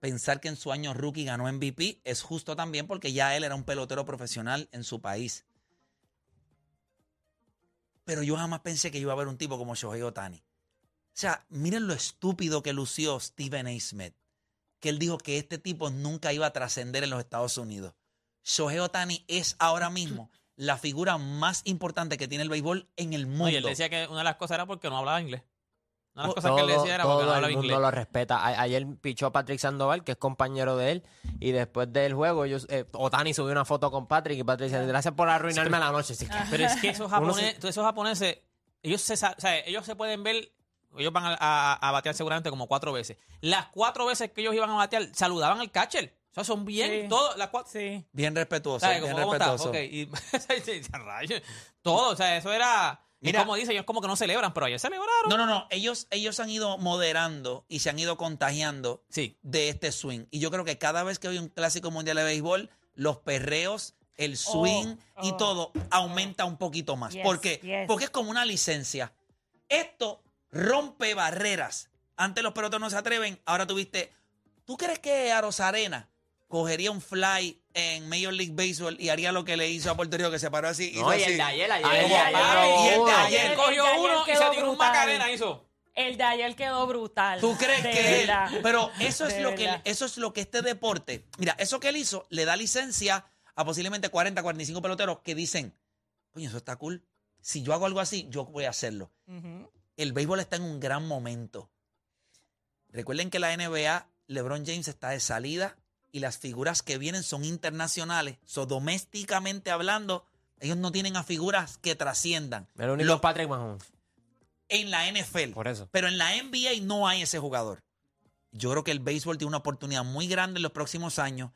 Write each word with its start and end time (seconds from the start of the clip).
Pensar 0.00 0.40
que 0.40 0.48
en 0.48 0.56
su 0.56 0.72
año 0.72 0.94
rookie 0.94 1.26
ganó 1.26 1.52
MVP 1.52 2.00
es 2.02 2.22
justo 2.22 2.56
también 2.56 2.86
porque 2.86 3.12
ya 3.12 3.36
él 3.36 3.44
era 3.44 3.54
un 3.54 3.64
pelotero 3.64 4.06
profesional 4.06 4.70
en 4.72 4.84
su 4.84 5.02
país. 5.02 5.44
Pero 8.06 8.22
yo 8.22 8.36
jamás 8.36 8.60
pensé 8.60 8.90
que 8.90 8.98
iba 8.98 9.12
a 9.12 9.16
haber 9.16 9.28
un 9.28 9.36
tipo 9.36 9.58
como 9.58 9.74
Shohei 9.74 10.00
Otani. 10.00 10.38
O 10.38 10.42
sea, 11.12 11.44
miren 11.50 11.86
lo 11.86 11.92
estúpido 11.92 12.62
que 12.62 12.72
lució 12.72 13.20
Stephen 13.20 13.66
A. 13.66 13.78
Smith. 13.78 14.14
Que 14.80 14.88
él 14.88 14.98
dijo 14.98 15.18
que 15.18 15.36
este 15.36 15.58
tipo 15.58 15.90
nunca 15.90 16.32
iba 16.32 16.46
a 16.46 16.54
trascender 16.54 17.04
en 17.04 17.10
los 17.10 17.20
Estados 17.20 17.58
Unidos. 17.58 17.92
Shohei 18.44 18.78
Otani 18.78 19.26
es 19.28 19.56
ahora 19.58 19.90
mismo 19.90 20.30
la 20.56 20.76
figura 20.78 21.18
más 21.18 21.62
importante 21.64 22.16
que 22.18 22.28
tiene 22.28 22.42
el 22.44 22.50
béisbol 22.50 22.88
en 22.96 23.12
el 23.14 23.26
mundo. 23.26 23.44
No, 23.44 23.50
y 23.50 23.56
él 23.56 23.62
decía 23.64 23.88
que 23.88 24.06
una 24.08 24.18
de 24.18 24.24
las 24.24 24.36
cosas 24.36 24.56
era 24.56 24.66
porque 24.66 24.88
no 24.90 24.98
hablaba 24.98 25.20
inglés. 25.20 25.42
Una 26.14 26.24
de 26.24 26.28
las 26.28 26.32
Oh, 26.32 26.34
cosas 26.34 26.50
que 26.52 26.60
él 26.60 26.66
Todo- 26.68 26.80
decía 26.82 26.94
era 26.96 27.04
porque 27.04 27.14
no 27.14 27.20
todo 27.22 27.30
hablaba 27.34 27.46
el 27.48 27.52
mundo 27.54 27.66
inglés. 27.66 27.80
lo 27.80 27.90
respeta. 27.90 28.36
A- 28.38 28.60
ayer 28.60 28.86
pichó 29.00 29.32
Patrick 29.32 29.58
Sandoval, 29.58 30.04
que 30.04 30.12
es 30.12 30.18
compañero 30.18 30.76
de 30.76 30.92
él, 30.92 31.02
y 31.40 31.52
después 31.52 31.90
del 31.92 32.12
juego, 32.12 32.44
ellos, 32.44 32.66
eh, 32.68 32.84
Otani 32.92 33.32
subió 33.32 33.52
una 33.52 33.64
foto 33.64 33.90
con 33.90 34.06
Patrick 34.06 34.38
y 34.38 34.44
Patrick 34.44 34.70
dice, 34.70 34.86
gracias 34.86 35.14
por 35.14 35.28
arruinarme 35.30 35.78
la 35.78 35.90
noche. 35.90 36.14
Pero 36.50 36.64
es 36.66 36.76
que 36.80 36.90
esos 36.90 37.10
japoneses, 37.10 37.58
todos 37.58 37.70
esos 37.70 37.84
japoneses, 37.84 38.38
ellos 38.82 39.00
se, 39.00 39.14
o 39.14 39.16
sea, 39.16 39.58
ellos 39.60 39.86
se 39.86 39.96
pueden 39.96 40.22
ver, 40.22 40.52
ellos 40.98 41.12
van 41.14 41.24
a, 41.24 41.36
a- 41.40 41.74
a 41.76 41.90
batear 41.92 42.14
seguramente 42.14 42.50
como 42.50 42.66
cuatro 42.66 42.92
veces. 42.92 43.16
Las 43.40 43.68
cuatro 43.68 44.04
veces 44.04 44.30
que 44.32 44.42
ellos 44.42 44.54
iban 44.54 44.68
a 44.68 44.74
batear, 44.74 45.08
saludaban 45.14 45.60
al 45.60 45.70
catcher. 45.70 46.14
O 46.32 46.34
sea, 46.34 46.44
son 46.44 46.64
bien, 46.64 47.02
Sí. 47.02 47.08
todos, 47.08 47.36
las 47.36 47.48
cuatro. 47.50 47.70
Sí. 47.72 48.06
Bien 48.12 48.34
respetuoso, 48.34 48.80
¿sabes? 48.80 49.02
bien 49.02 49.12
¿Cómo, 49.12 49.24
cómo 49.26 49.34
está? 49.34 49.52
respetuoso. 49.52 49.68
Ok, 49.68 49.76
y 49.92 50.08
rayos, 51.04 51.42
todo, 51.82 52.12
o 52.12 52.16
sea, 52.16 52.38
eso 52.38 52.50
era, 52.50 53.04
Mira. 53.20 53.40
y 53.40 53.42
como 53.42 53.54
dicen, 53.54 53.72
ellos 53.72 53.84
como 53.84 54.00
que 54.00 54.08
no 54.08 54.16
celebran, 54.16 54.54
pero 54.54 54.64
ayer 54.64 54.80
celebraron. 54.80 55.28
No, 55.28 55.36
no, 55.36 55.44
no. 55.44 55.66
Ellos, 55.68 56.06
ellos 56.10 56.40
han 56.40 56.48
ido 56.48 56.78
moderando 56.78 57.66
y 57.68 57.80
se 57.80 57.90
han 57.90 57.98
ido 57.98 58.16
contagiando 58.16 59.04
Sí. 59.10 59.36
de 59.42 59.68
este 59.68 59.92
swing. 59.92 60.24
Y 60.30 60.38
yo 60.40 60.50
creo 60.50 60.64
que 60.64 60.78
cada 60.78 61.02
vez 61.02 61.18
que 61.18 61.28
hay 61.28 61.36
un 61.36 61.48
clásico 61.48 61.90
mundial 61.90 62.16
de 62.16 62.24
béisbol, 62.24 62.70
los 62.94 63.18
perreos, 63.18 63.94
el 64.16 64.38
swing 64.38 64.96
y 65.22 65.32
oh. 65.32 65.36
todo 65.36 65.72
aumenta 65.90 66.46
un 66.46 66.56
poquito 66.56 66.96
más. 66.96 67.12
Yes, 67.12 67.24
¿Por 67.24 67.40
qué? 67.40 67.60
yes. 67.62 67.86
Porque 67.86 68.04
es 68.04 68.10
como 68.10 68.30
una 68.30 68.46
licencia. 68.46 69.12
Esto 69.68 70.22
rompe 70.50 71.12
barreras. 71.14 71.90
Antes 72.16 72.42
los 72.42 72.52
peloteros 72.54 72.80
no 72.80 72.88
se 72.90 72.96
atreven. 72.96 73.38
Ahora 73.44 73.66
tuviste. 73.66 74.12
¿Tú 74.64 74.76
crees 74.76 74.98
que 74.98 75.32
Arena 75.32 76.08
cogería 76.52 76.90
un 76.90 77.00
fly 77.00 77.58
en 77.72 78.06
Major 78.10 78.30
League 78.34 78.52
Baseball 78.54 78.94
y 79.00 79.08
haría 79.08 79.32
lo 79.32 79.42
que 79.42 79.56
le 79.56 79.70
hizo 79.70 79.90
a 79.90 79.96
Puerto 79.96 80.18
Rico, 80.18 80.30
que 80.30 80.38
se 80.38 80.50
paró 80.50 80.68
así? 80.68 80.90
hizo 80.90 81.00
No, 81.00 81.14
y 81.16 81.22
así? 81.22 81.30
el 81.30 81.36
de 81.38 81.42
ayer, 81.42 81.72
ayer, 81.72 81.86
ayer, 81.90 82.20
"Ay, 82.34 82.70
y 82.70 82.88
el 82.88 82.92
de 82.94 82.98
uno". 83.00 83.16
ayer. 83.16 83.46
Él 83.52 83.56
cogió 83.56 83.70
El 83.70 83.76
de 83.76 83.88
ayer 83.88 84.00
uno 84.10 84.24
y 84.26 84.36
se 84.36 84.50
tiró 84.50 84.70
un 84.72 84.76
macarena, 84.76 85.32
hizo. 85.32 85.66
El 85.94 86.18
de 86.18 86.24
ayer 86.24 86.54
quedó 86.54 86.86
brutal. 86.86 87.40
¿Tú 87.40 87.56
crees 87.56 87.82
De 87.82 87.90
que 87.90 88.22
él-. 88.24 88.30
Pero 88.62 88.90
eso 89.00 89.26
es 89.26 89.36
De 89.36 89.40
lo 89.40 89.54
que 89.54 89.80
eso 89.84 90.04
es 90.04 90.18
lo 90.18 90.34
que 90.34 90.42
este 90.42 90.60
deporte, 90.60 91.24
mira, 91.38 91.56
eso 91.58 91.80
que 91.80 91.88
él 91.88 91.96
hizo 91.96 92.26
le 92.28 92.44
da 92.44 92.54
licencia 92.54 93.24
a 93.54 93.64
posiblemente 93.64 94.10
40, 94.10 94.42
45 94.42 94.82
peloteros 94.82 95.20
que 95.20 95.34
dicen, 95.34 95.74
"Coño, 96.32 96.48
eso 96.50 96.58
está 96.58 96.76
cool. 96.76 97.02
Si 97.40 97.62
yo 97.62 97.72
hago 97.72 97.86
algo 97.86 98.00
así, 98.00 98.26
yo 98.28 98.44
voy 98.44 98.66
a 98.66 98.70
hacerlo." 98.70 99.10
Ujú. 99.26 99.70
El 99.96 100.12
béisbol 100.12 100.40
está 100.40 100.56
en 100.56 100.64
un 100.64 100.80
gran 100.80 101.08
momento. 101.08 101.70
Recuerden 102.90 103.30
que 103.30 103.38
la 103.38 103.54
NBA, 103.56 104.06
LeBron 104.26 104.66
James 104.66 104.86
está 104.88 105.08
de 105.10 105.20
salida 105.20 105.78
y 106.12 106.20
las 106.20 106.38
figuras 106.38 106.82
que 106.82 106.98
vienen 106.98 107.22
son 107.22 107.44
internacionales. 107.44 108.36
So, 108.44 108.66
domésticamente 108.66 109.70
hablando, 109.70 110.24
ellos 110.60 110.76
no 110.76 110.92
tienen 110.92 111.16
a 111.16 111.24
figuras 111.24 111.78
que 111.78 111.94
trasciendan. 111.96 112.68
El 112.78 112.90
único 112.90 113.06
Lo- 113.08 113.20
Patrick 113.20 113.48
Mahomes. 113.48 113.82
en 114.68 114.90
la 114.90 115.06
NFL. 115.10 115.52
Por 115.52 115.68
eso. 115.68 115.88
Pero 115.90 116.08
en 116.08 116.18
la 116.18 116.36
NBA 116.36 116.82
no 116.82 117.08
hay 117.08 117.22
ese 117.22 117.38
jugador. 117.38 117.82
Yo 118.52 118.70
creo 118.70 118.84
que 118.84 118.90
el 118.90 119.00
béisbol 119.00 119.38
tiene 119.38 119.48
una 119.48 119.56
oportunidad 119.58 120.04
muy 120.04 120.28
grande 120.28 120.58
en 120.58 120.62
los 120.62 120.72
próximos 120.72 121.18
años. 121.18 121.50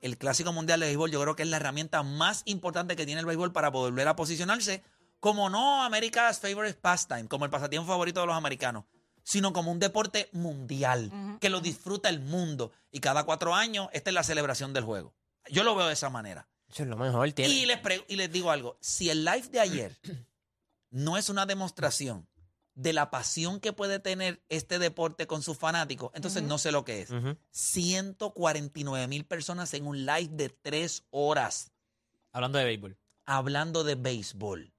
El 0.00 0.16
Clásico 0.16 0.52
Mundial 0.52 0.80
de 0.80 0.86
Béisbol 0.86 1.10
yo 1.10 1.20
creo 1.20 1.34
que 1.36 1.42
es 1.42 1.48
la 1.48 1.56
herramienta 1.56 2.02
más 2.02 2.42
importante 2.46 2.94
que 2.96 3.04
tiene 3.04 3.20
el 3.20 3.26
béisbol 3.26 3.52
para 3.52 3.68
volver 3.68 4.06
a 4.08 4.16
posicionarse 4.16 4.82
como 5.20 5.50
no 5.50 5.82
America's 5.82 6.38
favorite 6.38 6.78
pastime, 6.80 7.26
como 7.26 7.44
el 7.44 7.50
pasatiempo 7.50 7.88
favorito 7.88 8.20
de 8.20 8.26
los 8.26 8.36
americanos, 8.36 8.84
sino 9.22 9.52
como 9.52 9.70
un 9.72 9.78
deporte 9.78 10.28
mundial, 10.32 11.10
que 11.40 11.50
lo 11.50 11.60
disfruta 11.60 12.08
el 12.08 12.20
mundo. 12.20 12.72
Y 12.90 13.00
cada 13.00 13.24
cuatro 13.24 13.54
años, 13.54 13.88
esta 13.92 14.10
es 14.10 14.14
la 14.14 14.22
celebración 14.22 14.72
del 14.72 14.84
juego. 14.84 15.14
Yo 15.50 15.62
lo 15.64 15.74
veo 15.74 15.86
de 15.86 15.92
esa 15.94 16.10
manera. 16.10 16.48
Eso 16.68 16.82
es 16.82 16.88
lo 16.88 16.96
mejor. 16.96 17.30
Tiene. 17.32 17.52
Y 17.54 17.66
les, 17.66 17.78
pre- 17.78 18.04
y 18.08 18.16
les 18.16 18.30
digo 18.30 18.50
algo, 18.50 18.76
si 18.80 19.08
el 19.10 19.24
live 19.24 19.48
de 19.48 19.60
ayer 19.60 19.98
no 20.90 21.16
es 21.16 21.28
una 21.30 21.46
demostración 21.46 22.28
de 22.74 22.92
la 22.92 23.10
pasión 23.10 23.58
que 23.58 23.72
puede 23.72 23.98
tener 23.98 24.40
este 24.48 24.78
deporte 24.78 25.26
con 25.26 25.42
sus 25.42 25.58
fanáticos, 25.58 26.10
entonces 26.14 26.42
no 26.44 26.58
sé 26.58 26.70
lo 26.70 26.84
que 26.84 27.00
es. 27.02 27.10
Ujú. 27.10 27.36
149 27.50 29.08
mil 29.08 29.24
personas 29.24 29.74
en 29.74 29.86
un 29.86 30.06
live 30.06 30.28
de 30.32 30.48
tres 30.48 31.04
horas 31.10 31.72
Hablando 32.32 32.58
de 32.58 32.64
béisbol. 32.66 32.96
hablando 33.24 33.82
de 33.84 33.94
béisbol. 33.96 34.72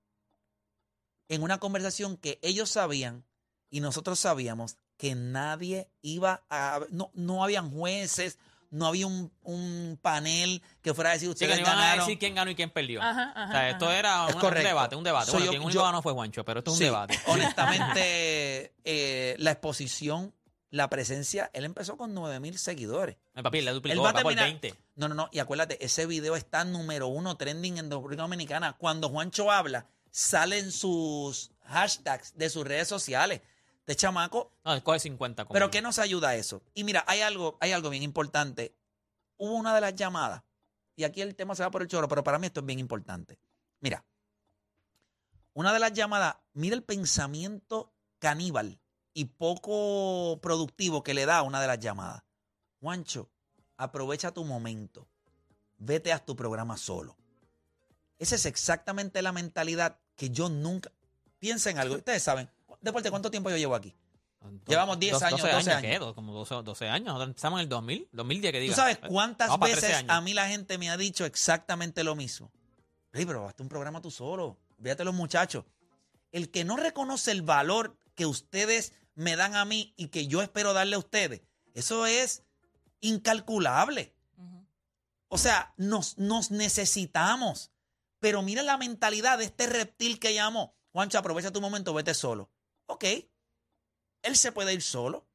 En 1.27 1.43
una 1.43 1.59
conversación 1.59 2.15
que 2.17 2.39
ellos 2.41 2.69
sabían 2.69 3.25
y 3.69 3.79
nosotros 3.81 4.19
sabíamos 4.19 4.77
que 4.97 5.15
nadie 5.15 5.89
iba 6.01 6.43
a... 6.49 6.79
No, 6.89 7.11
no 7.13 7.43
habían 7.43 7.71
jueces, 7.71 8.37
no 8.71 8.85
había 8.85 9.07
un, 9.07 9.31
un 9.43 9.97
panel 10.01 10.61
que 10.81 10.93
fuera 10.93 11.11
a 11.11 11.13
decir 11.13 11.27
Sí, 11.27 11.31
ustedes 11.31 11.55
que 11.55 11.61
no 11.61 11.67
iban 11.67 11.77
a 11.77 11.81
ganaron. 11.81 12.05
decir 12.05 12.19
quién 12.19 12.35
ganó 12.35 12.51
y 12.51 12.55
quién 12.55 12.69
perdió. 12.69 13.01
Ajá, 13.01 13.31
ajá, 13.35 13.47
o 13.47 13.51
sea, 13.51 13.69
esto 13.69 13.91
era 13.91 14.27
Es 14.29 14.35
una- 14.35 14.47
un 14.49 14.53
debate, 14.55 14.95
un 14.95 15.03
debate. 15.03 15.25
So, 15.27 15.31
bueno, 15.33 15.45
yo- 15.45 15.51
quien 15.51 15.63
único 15.63 15.79
yo- 15.79 15.85
ganó 15.85 16.01
fue 16.01 16.13
Juancho, 16.13 16.43
pero 16.45 16.59
esto 16.59 16.71
es 16.71 16.73
un 16.75 16.77
Sí, 16.79 16.83
debate. 16.85 17.17
Honestamente, 17.27 18.73
eh, 18.83 19.35
la 19.39 19.51
exposición, 19.51 20.33
la 20.71 20.89
presencia, 20.89 21.49
él 21.53 21.65
empezó 21.65 21.97
con 21.97 22.13
9 22.13 22.39
mil 22.39 22.57
seguidores. 22.59 23.17
El 23.33 23.43
papi 23.43 23.61
le 23.61 23.69
Él 23.69 23.75
duplicó, 23.75 24.01
va 24.03 24.09
a 24.09 24.13
va 24.13 24.21
por 24.21 24.33
terminar- 24.33 24.45
20. 24.61 24.75
No, 24.95 25.07
no, 25.07 25.15
no. 25.15 25.29
Y 25.31 25.39
acuérdate, 25.39 25.83
ese 25.83 26.05
video 26.05 26.35
está 26.35 26.63
número 26.65 27.07
uno 27.07 27.37
trending 27.37 27.77
en 27.77 27.89
República 27.89 28.21
Dominicana. 28.23 28.73
Cuando 28.77 29.09
Juancho 29.09 29.49
habla, 29.51 29.85
salen 30.11 30.71
sus 30.71 31.51
hashtags 31.65 32.35
de 32.37 32.49
sus 32.49 32.65
redes 32.67 32.87
sociales. 32.87 33.41
De 33.89 33.95
chamaco. 33.95 34.51
No, 34.63 34.73
él 34.75 34.83
coge 34.83 34.99
50. 34.99 35.45
Como 35.45 35.53
Pero 35.53 35.71
¿qué 35.71 35.81
nos 35.81 35.97
ayuda 35.97 36.29
a 36.29 36.35
eso? 36.35 36.61
Y 36.75 36.83
mira, 36.83 37.03
hay 37.07 37.21
algo, 37.21 37.57
hay 37.59 37.71
algo 37.71 37.89
bien 37.89 38.03
importante. 38.03 38.75
Hubo 39.37 39.55
una 39.55 39.73
de 39.73 39.81
las 39.81 39.95
llamadas, 39.95 40.43
y 40.95 41.05
aquí 41.05 41.21
el 41.21 41.35
tema 41.35 41.55
se 41.55 41.63
va 41.63 41.71
por 41.71 41.81
el 41.81 41.87
chorro, 41.87 42.07
pero 42.07 42.23
para 42.23 42.37
mí 42.37 42.45
esto 42.45 42.59
es 42.59 42.67
bien 42.67 42.77
importante. 42.77 43.39
Mira, 43.79 44.05
una 45.53 45.73
de 45.73 45.79
las 45.79 45.91
llamadas, 45.91 46.35
mira 46.53 46.75
el 46.75 46.83
pensamiento 46.83 47.91
caníbal 48.19 48.79
y 49.15 49.25
poco 49.25 50.39
productivo 50.39 51.01
que 51.01 51.15
le 51.15 51.25
da 51.25 51.39
a 51.39 51.41
una 51.41 51.59
de 51.59 51.65
las 51.65 51.79
llamadas. 51.79 52.21
Juancho, 52.81 53.31
aprovecha 53.75 54.31
tu 54.31 54.45
momento. 54.45 55.07
Vete 55.79 56.13
a 56.13 56.23
tu 56.23 56.35
programa 56.35 56.77
solo. 56.77 57.17
Esa 58.19 58.35
es 58.35 58.45
exactamente 58.45 59.23
la 59.23 59.31
mentalidad 59.31 59.99
que 60.15 60.29
yo 60.29 60.47
nunca... 60.47 60.91
Piensen 61.39 61.79
algo. 61.79 61.95
Ustedes 61.95 62.21
saben, 62.21 62.51
Deporte, 62.81 63.09
¿cuánto 63.09 63.29
tiempo 63.31 63.49
yo 63.49 63.57
llevo 63.57 63.75
aquí? 63.75 63.93
Llevamos 64.67 64.97
10 64.99 65.13
Dos- 65.13 65.23
años, 65.23 65.41
12 65.41 65.71
años. 65.71 65.81
¿qué? 65.81 65.99
Dos- 65.99 66.13
Como 66.15 66.31
12, 66.33 66.55
12 66.63 66.87
años. 66.87 67.07
Nosotros 67.07 67.27
empezamos 67.29 67.59
en 67.59 67.63
el 67.63 67.69
2000, 67.69 68.07
2010 68.11 68.51
que 68.53 68.59
diga. 68.61 68.73
¿Tú 68.73 68.79
sabes 68.81 68.97
cuántas 68.99 69.49
Vamos 69.49 69.59
para 69.59 69.71
13 69.73 69.87
veces 69.87 69.99
años. 69.99 70.11
a 70.15 70.21
mí 70.21 70.33
la 70.33 70.47
gente 70.47 70.77
me 70.77 70.89
ha 70.89 70.95
dicho 70.97 71.25
exactamente 71.25 72.03
lo 72.03 72.15
mismo? 72.15 72.51
Pero 73.11 73.47
hazte 73.47 73.63
un 73.63 73.69
programa 73.69 74.01
tú 74.01 74.11
solo. 74.11 74.57
Fíjate 74.81 75.03
los 75.03 75.13
muchachos. 75.13 75.65
El 76.31 76.51
que 76.51 76.63
no 76.63 76.77
reconoce 76.77 77.31
el 77.31 77.41
valor 77.41 77.97
que 78.15 78.25
ustedes 78.25 78.93
me 79.15 79.35
dan 79.35 79.55
a 79.55 79.65
mí 79.65 79.93
y 79.97 80.07
que 80.07 80.27
yo 80.27 80.41
espero 80.41 80.71
darle 80.73 80.95
a 80.95 80.99
ustedes, 80.99 81.41
eso 81.73 82.05
es 82.05 82.43
incalculable. 83.01 84.13
O 85.27 85.37
sea, 85.37 85.73
nos, 85.77 86.17
nos 86.17 86.49
necesitamos. 86.51 87.71
Pero 88.19 88.41
mira 88.41 88.63
la 88.63 88.77
mentalidad 88.77 89.37
de 89.37 89.45
este 89.45 89.67
reptil 89.67 90.19
que 90.19 90.33
llamó. 90.33 90.75
Juancho, 90.91 91.17
aprovecha 91.19 91.51
tu 91.51 91.61
momento, 91.61 91.93
vete 91.93 92.13
solo. 92.13 92.49
Ok. 92.89 93.05
Él 94.23 94.35
se 94.35 94.51
puede 94.51 94.73
ir 94.73 94.81
solo. 94.81 95.25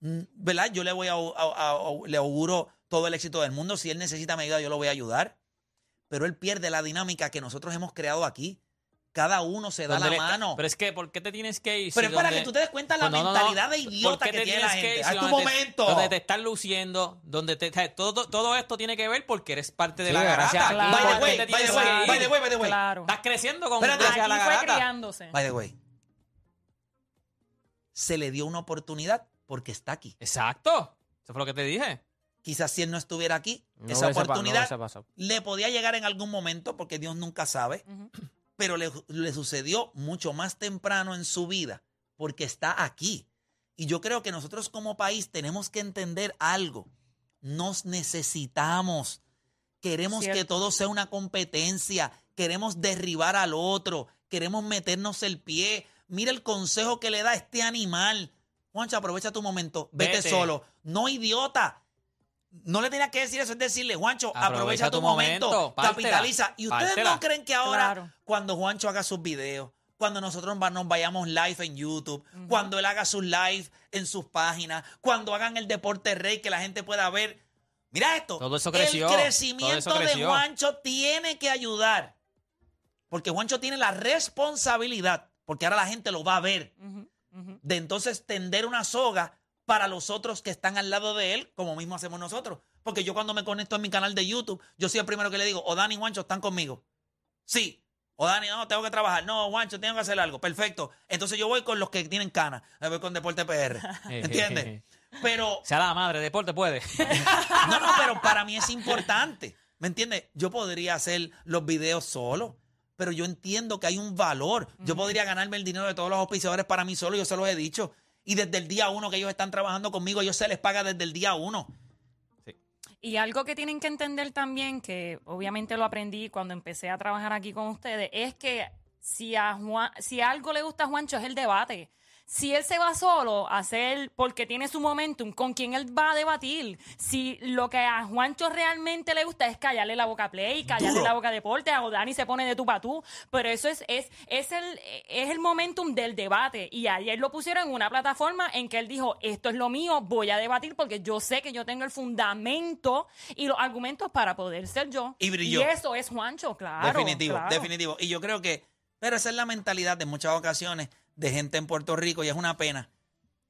Mm, 0.00 0.20
¿Verdad? 0.34 0.70
Yo 0.72 0.84
le 0.84 0.92
voy 0.92 1.08
a, 1.08 1.14
a- 1.14 1.16
a- 1.16 1.72
a- 1.72 2.06
le 2.06 2.16
auguro 2.16 2.68
todo 2.88 3.06
el 3.06 3.14
éxito 3.14 3.40
del 3.42 3.52
mundo. 3.52 3.76
Si 3.76 3.90
él 3.90 3.98
necesita 3.98 4.36
mi 4.36 4.44
ayuda, 4.44 4.60
yo 4.60 4.68
lo 4.68 4.76
voy 4.76 4.88
a 4.88 4.92
ayudar. 4.92 5.38
Pero 6.08 6.24
él 6.26 6.36
pierde 6.36 6.70
la 6.70 6.82
dinámica 6.82 7.30
que 7.30 7.40
nosotros 7.40 7.74
hemos 7.74 7.92
creado 7.92 8.24
aquí. 8.24 8.60
Cada 9.12 9.40
uno 9.40 9.70
se 9.70 9.86
da 9.88 9.94
¿Dónde 9.94 10.10
la 10.10 10.12
le- 10.12 10.18
mano. 10.18 10.54
Pero 10.56 10.66
es 10.68 10.76
que, 10.76 10.92
¿por 10.92 11.10
qué 11.10 11.20
te 11.20 11.32
tienes 11.32 11.60
que 11.60 11.80
ir? 11.80 11.92
Pero 11.94 12.06
si 12.08 12.12
es 12.12 12.16
para 12.16 12.28
donde- 12.28 12.40
que 12.40 12.44
tú 12.44 12.52
te 12.52 12.60
des 12.60 12.68
cuenta 12.70 12.96
la 12.96 13.08
Pues 13.10 13.12
no, 13.12 13.18
no, 13.24 13.24
no. 13.24 13.32
mentalidad 13.34 13.70
de 13.70 13.82
¿Por 13.84 13.92
idiota 13.92 14.24
qué 14.26 14.30
que 14.30 14.38
te 14.38 14.44
tiene 14.44 14.60
la 14.62 14.72
tienes 14.72 14.82
que 14.82 14.88
gente. 14.88 15.00
ir 15.00 15.04
¡Haz 15.06 15.12
si 15.12 15.18
tu 15.18 15.24
donde 15.26 15.36
te- 15.36 15.42
momento! 15.50 15.84
Donde 15.86 16.08
te 16.08 16.16
están 16.16 16.42
luciendo, 16.44 17.20
donde 17.24 17.56
te, 17.56 17.70
todo, 17.90 18.28
todo 18.28 18.54
esto 18.56 18.76
tiene 18.76 18.96
que 18.96 19.08
ver 19.08 19.26
porque 19.26 19.54
eres 19.54 19.72
parte 19.72 20.02
de 20.02 20.10
Sí, 20.10 20.14
la 20.14 20.22
garata. 20.22 20.66
a- 20.68 20.70
Claro. 20.70 21.20
By 21.20 21.36
the. 21.36 21.42
Estás 23.00 23.20
creciendo 23.22 23.68
con 23.68 23.82
Espérate, 23.82 24.04
la 24.04 24.10
Aquí 24.10 24.20
fue 24.20 24.28
garata. 24.54 24.74
criándose. 24.74 25.30
By 25.32 25.44
the 25.44 25.52
way. 25.52 25.74
Se 27.98 28.16
le 28.18 28.30
dio 28.30 28.46
una 28.46 28.60
oportunidad 28.60 29.26
porque 29.46 29.72
está 29.72 29.92
aquí. 29.92 30.16
Exacto. 30.20 30.94
Eso 31.24 31.32
fue 31.32 31.40
lo 31.40 31.46
que 31.46 31.54
te 31.54 31.64
dije. 31.64 32.00
Quizás 32.42 32.70
si 32.70 32.82
él 32.82 32.90
no 32.90 32.96
estuviera 32.96 33.34
aquí, 33.34 33.64
No 33.76 33.92
esa 33.92 34.06
hubiese 34.06 34.14
pa- 34.20 34.26
no 34.26 34.32
oportunidad 34.32 34.62
le 35.16 35.42
podía 35.42 35.68
llegar 35.68 35.94
en 35.96 36.04
algún 36.04 36.30
momento 36.30 36.76
porque 36.76 36.98
Dios 36.98 37.16
nunca 37.16 37.44
sabe, 37.46 37.84
pero 38.56 38.76
le, 38.76 38.90
le 39.08 39.32
sucedió 39.32 39.90
mucho 39.94 40.32
más 40.32 40.56
temprano 40.58 41.14
en 41.14 41.24
su 41.24 41.46
vida 41.48 41.82
porque 42.16 42.44
está 42.44 42.84
aquí. 42.84 43.26
Y 43.76 43.86
yo 43.86 44.00
creo 44.00 44.22
que 44.22 44.32
nosotros 44.32 44.68
como 44.68 44.96
país 44.96 45.30
tenemos 45.30 45.68
que 45.70 45.80
entender 45.80 46.34
algo. 46.38 46.88
Nos 47.40 47.84
necesitamos. 48.32 49.22
Queremos 49.80 50.24
que 50.34 50.44
todo 50.44 50.70
sea 50.70 50.88
una 50.88 51.10
competencia. 51.10 52.12
Queremos 52.34 52.80
derribar 52.80 53.36
al 53.36 53.54
otro. 53.54 54.06
Queremos 54.28 54.64
meternos 54.64 55.22
el 55.22 55.40
pie. 55.40 55.86
Mira 56.08 56.30
el 56.30 56.42
consejo 56.42 56.98
que 57.00 57.10
le 57.10 57.22
da 57.22 57.34
este 57.34 57.62
animal. 57.62 58.32
Juancho, 58.72 58.96
aprovecha 58.96 59.30
tu 59.32 59.42
momento. 59.42 59.88
Vete, 59.92 60.16
Vete. 60.16 60.30
solo. 60.30 60.64
No, 60.82 61.08
idiota. 61.08 61.82
No 62.64 62.80
le 62.80 62.88
tenía 62.90 63.10
que 63.10 63.20
decir 63.20 63.40
eso, 63.40 63.52
es 63.52 63.58
decirle, 63.58 63.94
Juancho, 63.94 64.28
aprovecha, 64.28 64.46
Aprovecha 64.86 64.90
tu, 64.90 64.98
tu 64.98 65.02
momento, 65.02 65.46
momento, 65.50 65.74
pártela, 65.74 66.08
capitaliza. 66.10 66.54
Y 66.56 66.66
ustedes 66.68 66.86
pártela. 66.94 67.14
no 67.14 67.20
creen 67.20 67.44
que 67.44 67.54
ahora, 67.54 67.92
Claro. 67.92 68.12
cuando 68.24 68.56
Juancho 68.56 68.88
haga 68.88 69.02
sus 69.02 69.20
videos, 69.20 69.70
cuando 69.98 70.20
nosotros 70.20 70.56
nos 70.56 70.88
vayamos 70.88 71.28
live 71.28 71.56
en 71.58 71.76
YouTube, 71.76 72.24
cuando 72.48 72.78
él 72.78 72.86
haga 72.86 73.04
sus 73.04 73.22
live 73.24 73.68
en 73.92 74.06
sus 74.06 74.24
páginas, 74.26 74.84
cuando 75.00 75.34
hagan 75.34 75.56
el 75.58 75.68
deporte 75.68 76.14
rey 76.14 76.40
que 76.40 76.48
la 76.50 76.60
gente 76.60 76.82
pueda 76.82 77.10
ver. 77.10 77.38
Mira 77.90 78.16
esto. 78.16 78.38
Todo 78.38 78.56
eso 78.56 78.70
creció, 78.72 79.08
El 79.08 79.14
crecimiento 79.14 79.76
eso 79.76 79.98
de. 79.98 80.24
Juancho 80.24 80.76
tiene 80.78 81.38
que 81.38 81.50
ayudar. 81.50 82.16
Porque 83.08 83.30
Juancho 83.30 83.60
tiene 83.60 83.76
la 83.76 83.90
responsabilidad, 83.90 85.27
porque 85.48 85.64
ahora 85.64 85.76
la 85.76 85.86
gente 85.86 86.12
lo 86.12 86.22
va 86.22 86.36
a 86.36 86.40
ver, 86.40 86.74
de 87.62 87.76
entonces 87.76 88.26
tender 88.26 88.66
una 88.66 88.84
soga 88.84 89.38
para 89.64 89.88
los 89.88 90.10
otros 90.10 90.42
que 90.42 90.50
están 90.50 90.76
al 90.76 90.90
lado 90.90 91.14
de 91.14 91.32
él, 91.32 91.50
como 91.54 91.74
mismo 91.74 91.94
hacemos 91.94 92.20
nosotros. 92.20 92.58
Porque 92.82 93.02
yo 93.02 93.14
cuando 93.14 93.32
me 93.32 93.44
conecto 93.44 93.76
en 93.76 93.80
mi 93.80 93.88
canal 93.88 94.14
de 94.14 94.26
YouTube, 94.26 94.62
yo 94.76 94.90
soy 94.90 95.00
el 95.00 95.06
primero 95.06 95.30
que 95.30 95.38
le 95.38 95.46
digo, 95.46 95.64
o 95.64 95.74
Dani 95.74 95.94
y 95.94 95.96
Juancho 95.96 96.20
están 96.20 96.42
conmigo. 96.42 96.84
Sí. 97.46 97.82
O 98.16 98.26
Dani, 98.26 98.48
no, 98.48 98.68
tengo 98.68 98.82
que 98.82 98.90
trabajar. 98.90 99.24
No, 99.24 99.48
Juancho, 99.48 99.80
tengo 99.80 99.94
que 99.94 100.02
hacer 100.02 100.20
algo. 100.20 100.38
Perfecto. 100.38 100.90
Entonces 101.08 101.38
yo 101.38 101.48
voy 101.48 101.62
con 101.62 101.78
los 101.78 101.88
que 101.88 102.04
tienen 102.04 102.28
canas. 102.28 102.60
Me 102.78 102.90
voy 102.90 103.00
con 103.00 103.14
Deporte 103.14 103.46
PR. 103.46 103.80
¿Entiendes? 104.10 104.82
Pero, 105.22 105.62
Sea 105.64 105.78
la 105.78 105.94
madre, 105.94 106.20
deporte 106.20 106.52
puede. 106.52 106.82
no, 107.70 107.80
no, 107.80 107.86
pero 107.96 108.20
para 108.20 108.44
mí 108.44 108.58
es 108.58 108.68
importante. 108.68 109.56
¿Me 109.78 109.88
entiendes? 109.88 110.24
Yo 110.34 110.50
podría 110.50 110.94
hacer 110.94 111.30
los 111.44 111.64
videos 111.64 112.04
solo, 112.04 112.58
pero 112.98 113.12
yo 113.12 113.24
entiendo 113.24 113.78
que 113.78 113.86
hay 113.86 113.96
un 113.96 114.16
valor. 114.16 114.66
Yo 114.80 114.96
podría 114.96 115.24
ganarme 115.24 115.56
el 115.56 115.62
dinero 115.62 115.86
de 115.86 115.94
todos 115.94 116.10
los 116.10 116.18
auspiciadores 116.18 116.66
para 116.66 116.84
mí 116.84 116.96
solo, 116.96 117.16
yo 117.16 117.24
se 117.24 117.36
los 117.36 117.48
he 117.48 117.54
dicho. 117.54 117.92
Y 118.24 118.34
desde 118.34 118.58
el 118.58 118.66
día 118.66 118.90
uno 118.90 119.08
que 119.08 119.18
ellos 119.18 119.30
están 119.30 119.52
trabajando 119.52 119.92
conmigo, 119.92 120.20
ellos 120.20 120.36
se 120.36 120.48
les 120.48 120.58
paga 120.58 120.82
desde 120.82 121.04
el 121.04 121.12
día 121.12 121.34
uno. 121.34 121.68
Y 123.00 123.14
algo 123.14 123.44
que 123.44 123.54
tienen 123.54 123.78
que 123.78 123.86
entender 123.86 124.32
también, 124.32 124.80
que 124.80 125.20
obviamente 125.26 125.76
lo 125.76 125.84
aprendí 125.84 126.28
cuando 126.28 126.52
empecé 126.54 126.90
a 126.90 126.98
trabajar 126.98 127.32
aquí 127.32 127.52
con 127.52 127.68
ustedes, 127.68 128.10
es 128.12 128.34
que 128.34 128.66
si 128.98 129.36
a 129.36 129.54
Juan, 129.54 129.92
si 130.00 130.20
algo 130.20 130.52
le 130.52 130.62
gusta 130.62 130.84
a 130.84 130.86
Juancho 130.88 131.18
es 131.18 131.24
el 131.24 131.36
debate. 131.36 131.88
Si 132.28 132.54
él 132.54 132.62
se 132.62 132.78
va 132.78 132.94
solo 132.94 133.48
a 133.48 133.56
hacer, 133.56 134.12
porque 134.14 134.44
tiene 134.44 134.68
su 134.68 134.80
momentum, 134.80 135.32
¿con 135.32 135.54
quién 135.54 135.72
él 135.72 135.96
va 135.96 136.12
a 136.12 136.14
debatir? 136.14 136.78
Si 136.98 137.38
lo 137.40 137.70
que 137.70 137.78
a 137.78 138.04
Juancho 138.04 138.50
realmente 138.50 139.14
le 139.14 139.24
gusta 139.24 139.46
es 139.46 139.56
callarle 139.56 139.96
la 139.96 140.04
boca 140.04 140.24
a 140.24 140.30
Play, 140.30 140.64
callarle 140.64 140.90
Duro. 140.90 141.04
la 141.04 141.14
boca 141.14 141.28
a 141.28 141.32
Deporte, 141.32 141.70
a 141.70 141.80
Dani 141.80 142.12
se 142.12 142.26
pone 142.26 142.44
de 142.44 142.54
tú 142.54 142.66
para 142.66 142.82
tú, 142.82 143.02
pero 143.30 143.48
eso 143.48 143.70
es, 143.70 143.82
es, 143.88 144.10
es, 144.26 144.52
el, 144.52 144.78
es 145.08 145.30
el 145.30 145.38
momentum 145.38 145.94
del 145.94 146.14
debate. 146.14 146.68
Y 146.70 146.86
ayer 146.86 147.18
lo 147.18 147.32
pusieron 147.32 147.68
en 147.68 147.74
una 147.74 147.88
plataforma 147.88 148.46
en 148.52 148.68
que 148.68 148.78
él 148.78 148.88
dijo, 148.88 149.16
esto 149.22 149.48
es 149.48 149.54
lo 149.54 149.70
mío, 149.70 150.02
voy 150.02 150.28
a 150.28 150.36
debatir 150.36 150.76
porque 150.76 151.00
yo 151.00 151.20
sé 151.20 151.40
que 151.40 151.54
yo 151.54 151.64
tengo 151.64 151.84
el 151.84 151.90
fundamento 151.90 153.06
y 153.36 153.46
los 153.46 153.56
argumentos 153.58 154.10
para 154.10 154.36
poder 154.36 154.68
ser 154.68 154.90
yo. 154.90 155.16
Y 155.18 155.30
brilló. 155.30 155.62
eso 155.62 155.94
es 155.94 156.10
Juancho, 156.10 156.58
claro. 156.58 156.88
definitivo, 156.88 157.36
claro. 157.36 157.54
definitivo. 157.54 157.96
Y 157.98 158.08
yo 158.08 158.20
creo 158.20 158.42
que, 158.42 158.66
pero 158.98 159.16
esa 159.16 159.30
es 159.30 159.34
la 159.34 159.46
mentalidad 159.46 159.96
de 159.96 160.04
muchas 160.04 160.34
ocasiones 160.34 160.90
de 161.18 161.32
gente 161.32 161.58
en 161.58 161.66
Puerto 161.66 161.96
Rico 161.96 162.24
y 162.24 162.28
es 162.28 162.34
una 162.34 162.56
pena. 162.56 162.90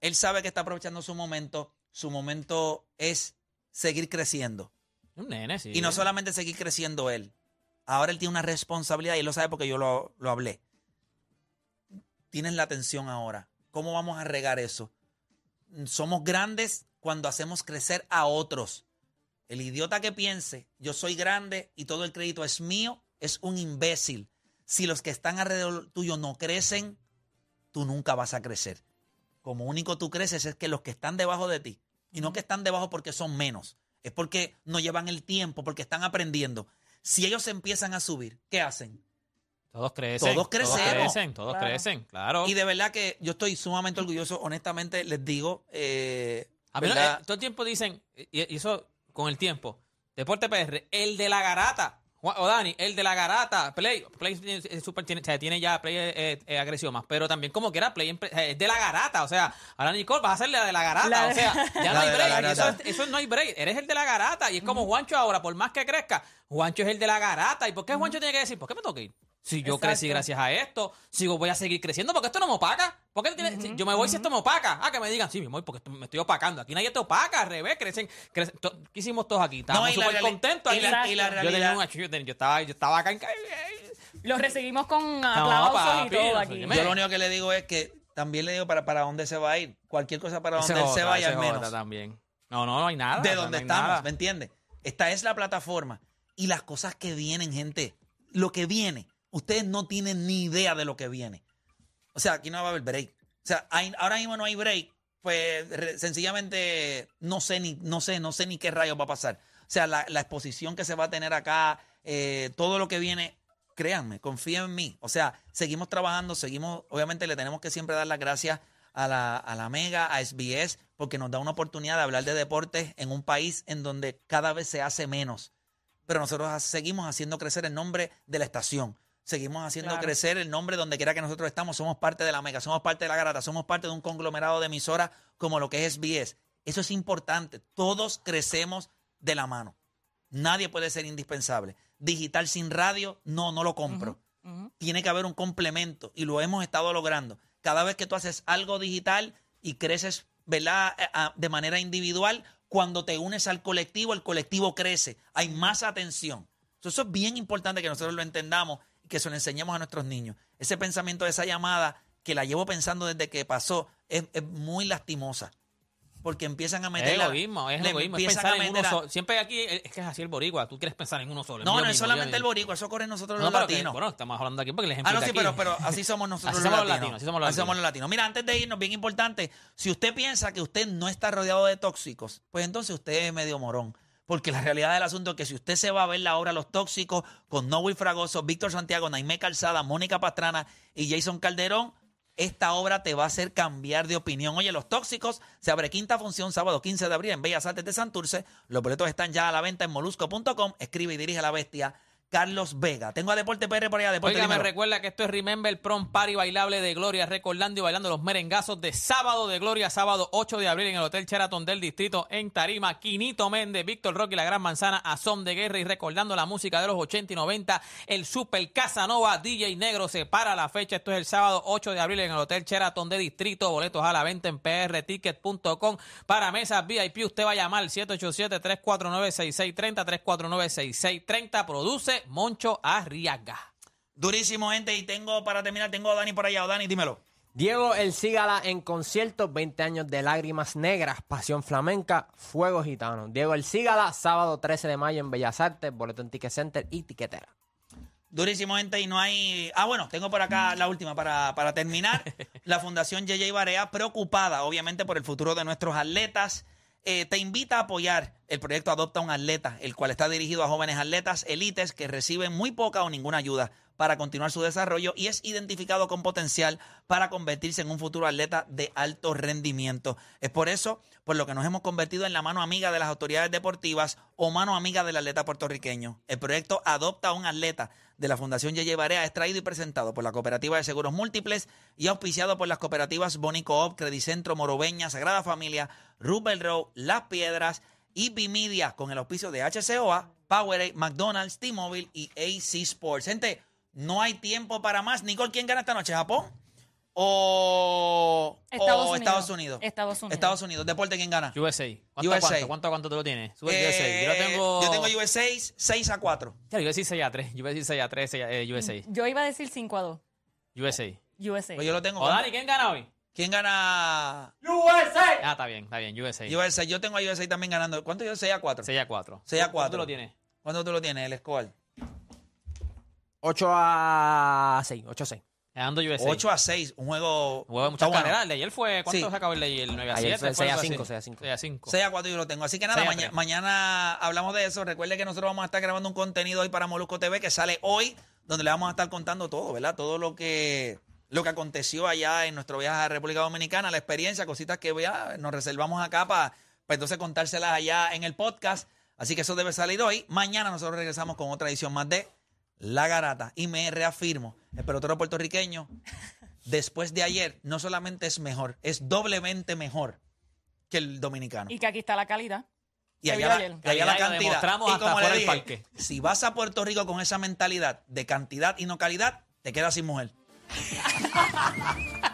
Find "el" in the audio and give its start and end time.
19.48-19.60, 22.04-22.12, 35.08-35.22, 47.34-47.40, 49.28-49.36, 50.90-51.16, 52.78-52.94, 63.76-63.86, 66.88-66.98, 127.66-127.74, 130.38-130.48, 154.14-154.22, 170.20-170.26, 172.36-172.42, 174.86-174.92, 210.96-211.02, 218.06-218.26, 221.18-221.24, 222.32-222.36, 237.94-238.12, 243.54-243.64, 255.16-255.24, 258.48-258.60, 259.80-259.94, 276.28-276.38, 289.12-289.18, 321.32-321.36, 328.42-328.48, 329.52-329.60, 348.24-348.34, 354.76-354.84, 360.98-361.20